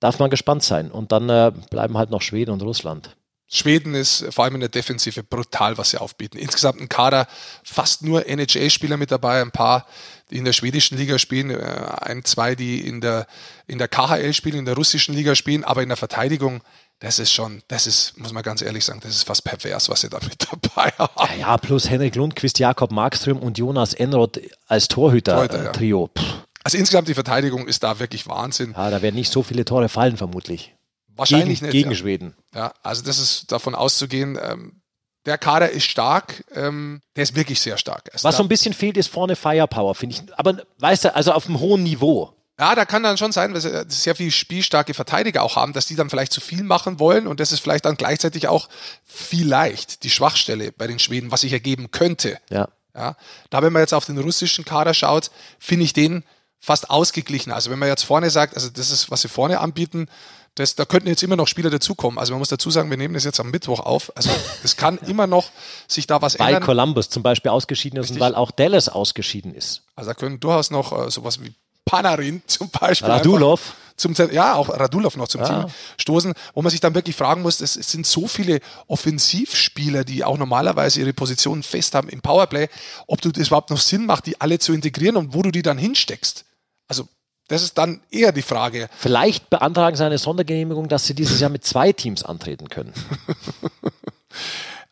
[0.00, 0.90] Darf man gespannt sein.
[0.90, 3.16] Und dann äh, bleiben halt noch Schweden und Russland.
[3.48, 6.36] Schweden ist vor allem in der Defensive brutal, was sie aufbieten.
[6.36, 7.28] Insgesamt ein Kader,
[7.62, 9.86] fast nur NHL-Spieler mit dabei, ein paar,
[10.30, 11.62] die in der schwedischen Liga spielen, äh,
[12.00, 13.28] ein, zwei, die in der,
[13.68, 16.60] in der KHL spielen, in der russischen Liga spielen, aber in der Verteidigung,
[16.98, 20.00] das ist schon, das ist, muss man ganz ehrlich sagen, das ist fast pervers, was
[20.00, 21.12] sie da mit dabei haben.
[21.36, 26.10] Ja, ja plus Henrik Lundqvist, Jakob Markström und Jonas Enroth als Torhüter-Trio.
[26.16, 26.22] Ja.
[26.66, 28.74] Also insgesamt die Verteidigung ist da wirklich Wahnsinn.
[28.76, 30.74] Ja, da werden nicht so viele Tore fallen, vermutlich.
[31.14, 31.72] Wahrscheinlich gegen, nicht.
[31.72, 31.96] Gegen ja.
[31.96, 32.34] Schweden.
[32.56, 34.36] Ja, also das ist davon auszugehen.
[34.42, 34.80] Ähm,
[35.26, 38.10] der Kader ist stark, ähm, der ist wirklich sehr stark.
[38.20, 40.22] Was so ein bisschen fehlt, ist vorne Firepower, finde ich.
[40.36, 42.32] Aber weißt du, also auf einem hohen Niveau.
[42.58, 45.86] Ja, da kann dann schon sein, weil sie sehr viel spielstarke Verteidiger auch haben, dass
[45.86, 48.68] die dann vielleicht zu viel machen wollen und das ist vielleicht dann gleichzeitig auch
[49.04, 52.38] vielleicht die Schwachstelle bei den Schweden, was sich ergeben könnte.
[52.50, 52.66] Ja.
[52.96, 53.14] Ja,
[53.50, 56.24] da wenn man jetzt auf den russischen Kader schaut, finde ich den
[56.60, 57.52] fast ausgeglichen.
[57.52, 60.08] Also wenn man jetzt vorne sagt, also das ist, was sie vorne anbieten,
[60.56, 62.18] das, da könnten jetzt immer noch Spieler dazukommen.
[62.18, 64.10] Also man muss dazu sagen, wir nehmen das jetzt am Mittwoch auf.
[64.16, 64.30] Also
[64.64, 65.50] es kann immer noch
[65.86, 66.62] sich da was weil ändern.
[66.62, 68.16] Weil Columbus zum Beispiel ausgeschieden ist Richtig.
[68.16, 69.82] und weil auch Dallas ausgeschieden ist.
[69.96, 71.54] Also da können durchaus noch äh, sowas wie
[71.86, 73.08] Panarin zum Beispiel.
[73.08, 73.74] Radulov.
[73.96, 75.62] Zum, ja, auch Radulov noch zum ja.
[75.62, 80.04] Team stoßen, wo man sich dann wirklich fragen muss, es, es sind so viele Offensivspieler,
[80.04, 82.68] die auch normalerweise ihre Positionen fest haben im Powerplay,
[83.06, 85.62] ob du das überhaupt noch Sinn macht, die alle zu integrieren und wo du die
[85.62, 86.44] dann hinsteckst.
[86.88, 87.08] Also
[87.48, 88.90] das ist dann eher die Frage.
[88.98, 92.92] Vielleicht beantragen sie eine Sondergenehmigung, dass sie dieses Jahr mit zwei Teams antreten können.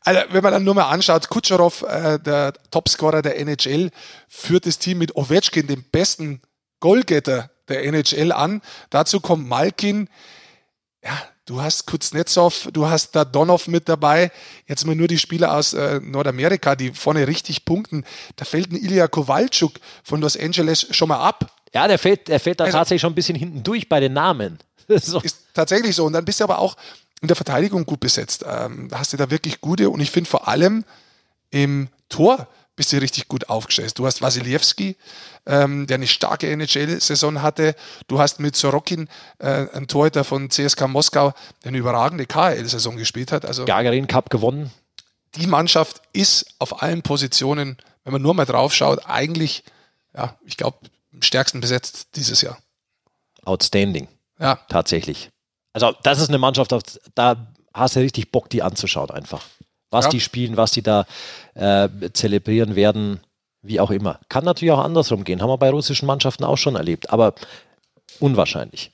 [0.07, 3.91] Also, wenn man dann nur mal anschaut, Kutscherow, äh, der Topscorer der NHL,
[4.29, 6.43] führt das Team mit Ovechkin, dem besten
[6.85, 8.61] Goalgetter der NHL, an.
[8.91, 10.11] Dazu kommt Malkin.
[11.03, 14.31] Ja, du hast Kuznetsov, du hast da Donov mit dabei.
[14.67, 18.05] Jetzt mal nur die Spieler aus äh, Nordamerika, die vorne richtig punkten.
[18.37, 19.73] Da fällt ein Ilya Kowalczuk
[20.03, 21.57] von Los Angeles schon mal ab.
[21.73, 24.13] Ja, der fällt, der fällt da also, tatsächlich schon ein bisschen hinten durch bei den
[24.13, 24.59] Namen.
[24.89, 25.21] so.
[25.21, 26.05] Ist tatsächlich so.
[26.05, 26.77] Und dann bist du aber auch
[27.23, 28.45] in der Verteidigung gut besetzt.
[28.47, 30.85] Ähm, da hast du da wirklich gute und ich finde vor allem
[31.49, 32.47] im Tor
[32.77, 33.99] bist du richtig gut aufgestellt.
[33.99, 34.97] Du hast Wasiliewski,
[35.47, 37.75] ähm, der eine starke NHL-Saison hatte.
[38.09, 39.09] Du hast mit Sorokin
[39.39, 43.45] äh, einen Torhüter von CSK Moskau, der eine überragende KHL-Saison gespielt hat.
[43.45, 44.71] Also Gagarin Cup gewonnen.
[45.37, 49.65] Die Mannschaft ist auf allen Positionen, wenn man nur mal drauf schaut, eigentlich,
[50.15, 50.79] ja, ich glaube,
[51.13, 52.59] am stärksten besetzt dieses Jahr.
[53.45, 54.09] Outstanding.
[54.39, 54.59] Ja.
[54.69, 55.31] Tatsächlich.
[55.73, 56.75] Also, das ist eine Mannschaft,
[57.15, 59.43] da hast du richtig Bock, die anzuschauen, einfach.
[59.91, 60.11] Was ja.
[60.11, 61.07] die spielen, was die da
[61.55, 63.21] äh, zelebrieren werden,
[63.63, 64.21] wie auch immer.
[64.29, 65.41] Kann natürlich auch andersrum gehen.
[65.41, 67.35] Haben wir bei russischen Mannschaften auch schon erlebt, aber
[68.21, 68.91] unwahrscheinlich.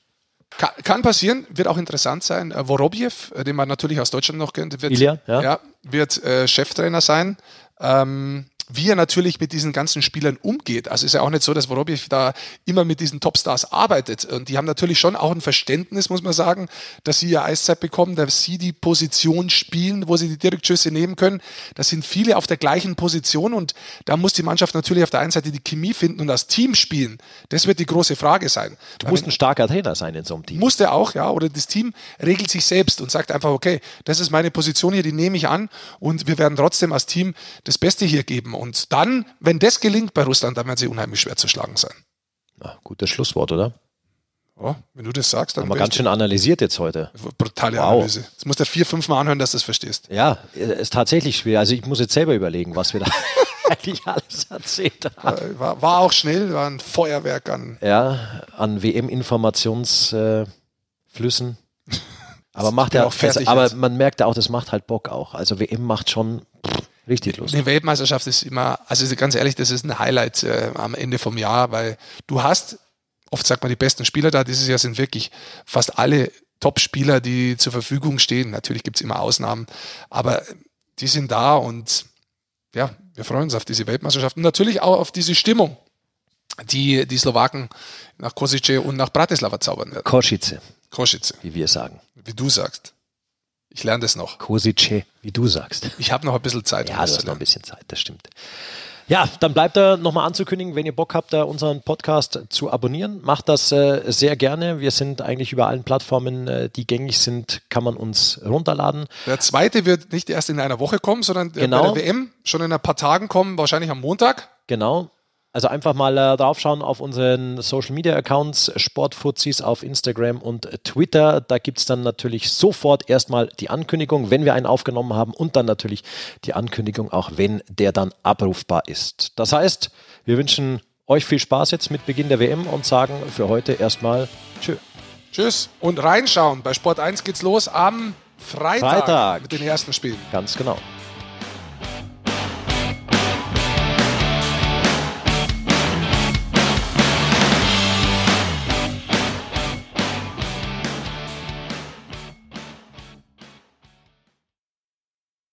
[0.57, 2.51] Kann, kann passieren, wird auch interessant sein.
[2.51, 5.41] Äh, Vorobjev, den man natürlich aus Deutschland noch kennt, wird, Ilya, ja.
[5.41, 7.37] Ja, wird äh, Cheftrainer sein.
[7.79, 10.87] Ähm, wie er natürlich mit diesen ganzen Spielern umgeht.
[10.87, 12.33] Also ist ja auch nicht so, dass Vorobjev da
[12.65, 14.25] immer mit diesen Topstars arbeitet.
[14.25, 16.67] Und die haben natürlich schon auch ein Verständnis, muss man sagen,
[17.03, 21.15] dass sie ja Eiszeit bekommen, dass sie die Position spielen, wo sie die Direktschüsse nehmen
[21.15, 21.41] können.
[21.75, 23.73] Das sind viele auf der gleichen Position und
[24.05, 26.75] da muss die Mannschaft natürlich auf der einen Seite die Chemie finden und das Team
[26.75, 27.17] spielen.
[27.49, 28.77] Das wird die große Frage sein.
[28.99, 30.59] Du musst ein starker Trainer sein in so einem Team.
[30.59, 31.29] Muss der auch, ja.
[31.29, 35.03] Oder das Team regelt sich selbst und sagt einfach, okay, das ist meine Position hier,
[35.03, 35.69] die nehme ich an
[35.99, 38.53] und wir werden trotzdem als Team das Beste hier geben.
[38.61, 41.95] Und dann, wenn das gelingt bei Russland, dann werden sie unheimlich schwer zu schlagen sein.
[42.63, 43.73] Ja, gutes Schlusswort, oder?
[44.61, 45.63] Ja, wenn du das sagst, dann.
[45.63, 47.09] Haben wir ganz schön analysiert jetzt heute.
[47.39, 47.93] Brutale wow.
[47.93, 48.23] Analyse.
[48.35, 50.09] Das musst du vier, fünf Mal anhören, dass du das verstehst.
[50.11, 51.57] Ja, ist tatsächlich schwer.
[51.57, 53.07] Also ich muss jetzt selber überlegen, was wir da
[53.67, 55.57] eigentlich alles erzählt haben.
[55.57, 57.79] War, war, auch schnell, war ein Feuerwerk an.
[57.81, 60.45] Ja, an WM-Informationsflüssen.
[62.53, 63.47] aber macht ja auch fertig.
[63.47, 65.33] Aber man merkt ja auch, das macht halt Bock auch.
[65.33, 66.43] Also WM macht schon.
[66.63, 67.57] Pff, Richtig lustig.
[67.57, 71.37] Eine Weltmeisterschaft ist immer, also ganz ehrlich, das ist ein Highlight äh, am Ende vom
[71.37, 71.97] Jahr, weil
[72.27, 72.77] du hast,
[73.31, 75.31] oft sagt man, die besten Spieler da, dieses Jahr sind wirklich
[75.65, 78.51] fast alle Top-Spieler, die zur Verfügung stehen.
[78.51, 79.65] Natürlich gibt es immer Ausnahmen,
[80.09, 80.43] aber
[80.99, 82.05] die sind da und
[82.75, 85.75] ja, wir freuen uns auf diese Weltmeisterschaft und natürlich auch auf diese Stimmung,
[86.71, 87.69] die die Slowaken
[88.17, 90.03] nach Kosice und nach Bratislava zaubern werden.
[90.03, 90.61] Kosice.
[90.91, 91.33] Kosice.
[91.41, 91.99] Wie wir sagen.
[92.15, 92.93] Wie du sagst.
[93.73, 94.37] Ich lerne das noch.
[94.37, 95.91] Kosice, wie du sagst.
[95.97, 96.89] Ich habe noch ein bisschen Zeit.
[96.89, 98.27] Ja, um du hast noch ein bisschen Zeit, das stimmt.
[99.07, 103.19] Ja, dann bleibt da nochmal anzukündigen, wenn ihr Bock habt, da unseren Podcast zu abonnieren.
[103.23, 104.79] Macht das äh, sehr gerne.
[104.79, 109.07] Wir sind eigentlich über allen Plattformen, äh, die gängig sind, kann man uns runterladen.
[109.25, 111.93] Der zweite wird nicht erst in einer Woche kommen, sondern genau.
[111.93, 114.47] bei der WM schon in ein paar Tagen kommen, wahrscheinlich am Montag.
[114.67, 115.09] Genau.
[115.53, 121.41] Also einfach mal äh, draufschauen auf unseren Social Media Accounts, Sportfuzis auf Instagram und Twitter.
[121.41, 125.57] Da gibt es dann natürlich sofort erstmal die Ankündigung, wenn wir einen aufgenommen haben und
[125.57, 126.03] dann natürlich
[126.45, 129.33] die Ankündigung, auch wenn der dann abrufbar ist.
[129.37, 129.91] Das heißt,
[130.23, 134.29] wir wünschen euch viel Spaß jetzt mit Beginn der WM und sagen für heute erstmal
[134.61, 134.77] Tschö.
[135.33, 136.61] Tschüss und reinschauen.
[136.61, 139.41] Bei Sport 1 geht's los am Freitag, Freitag.
[139.43, 140.17] mit den ersten Spielen.
[140.31, 140.77] Ganz genau.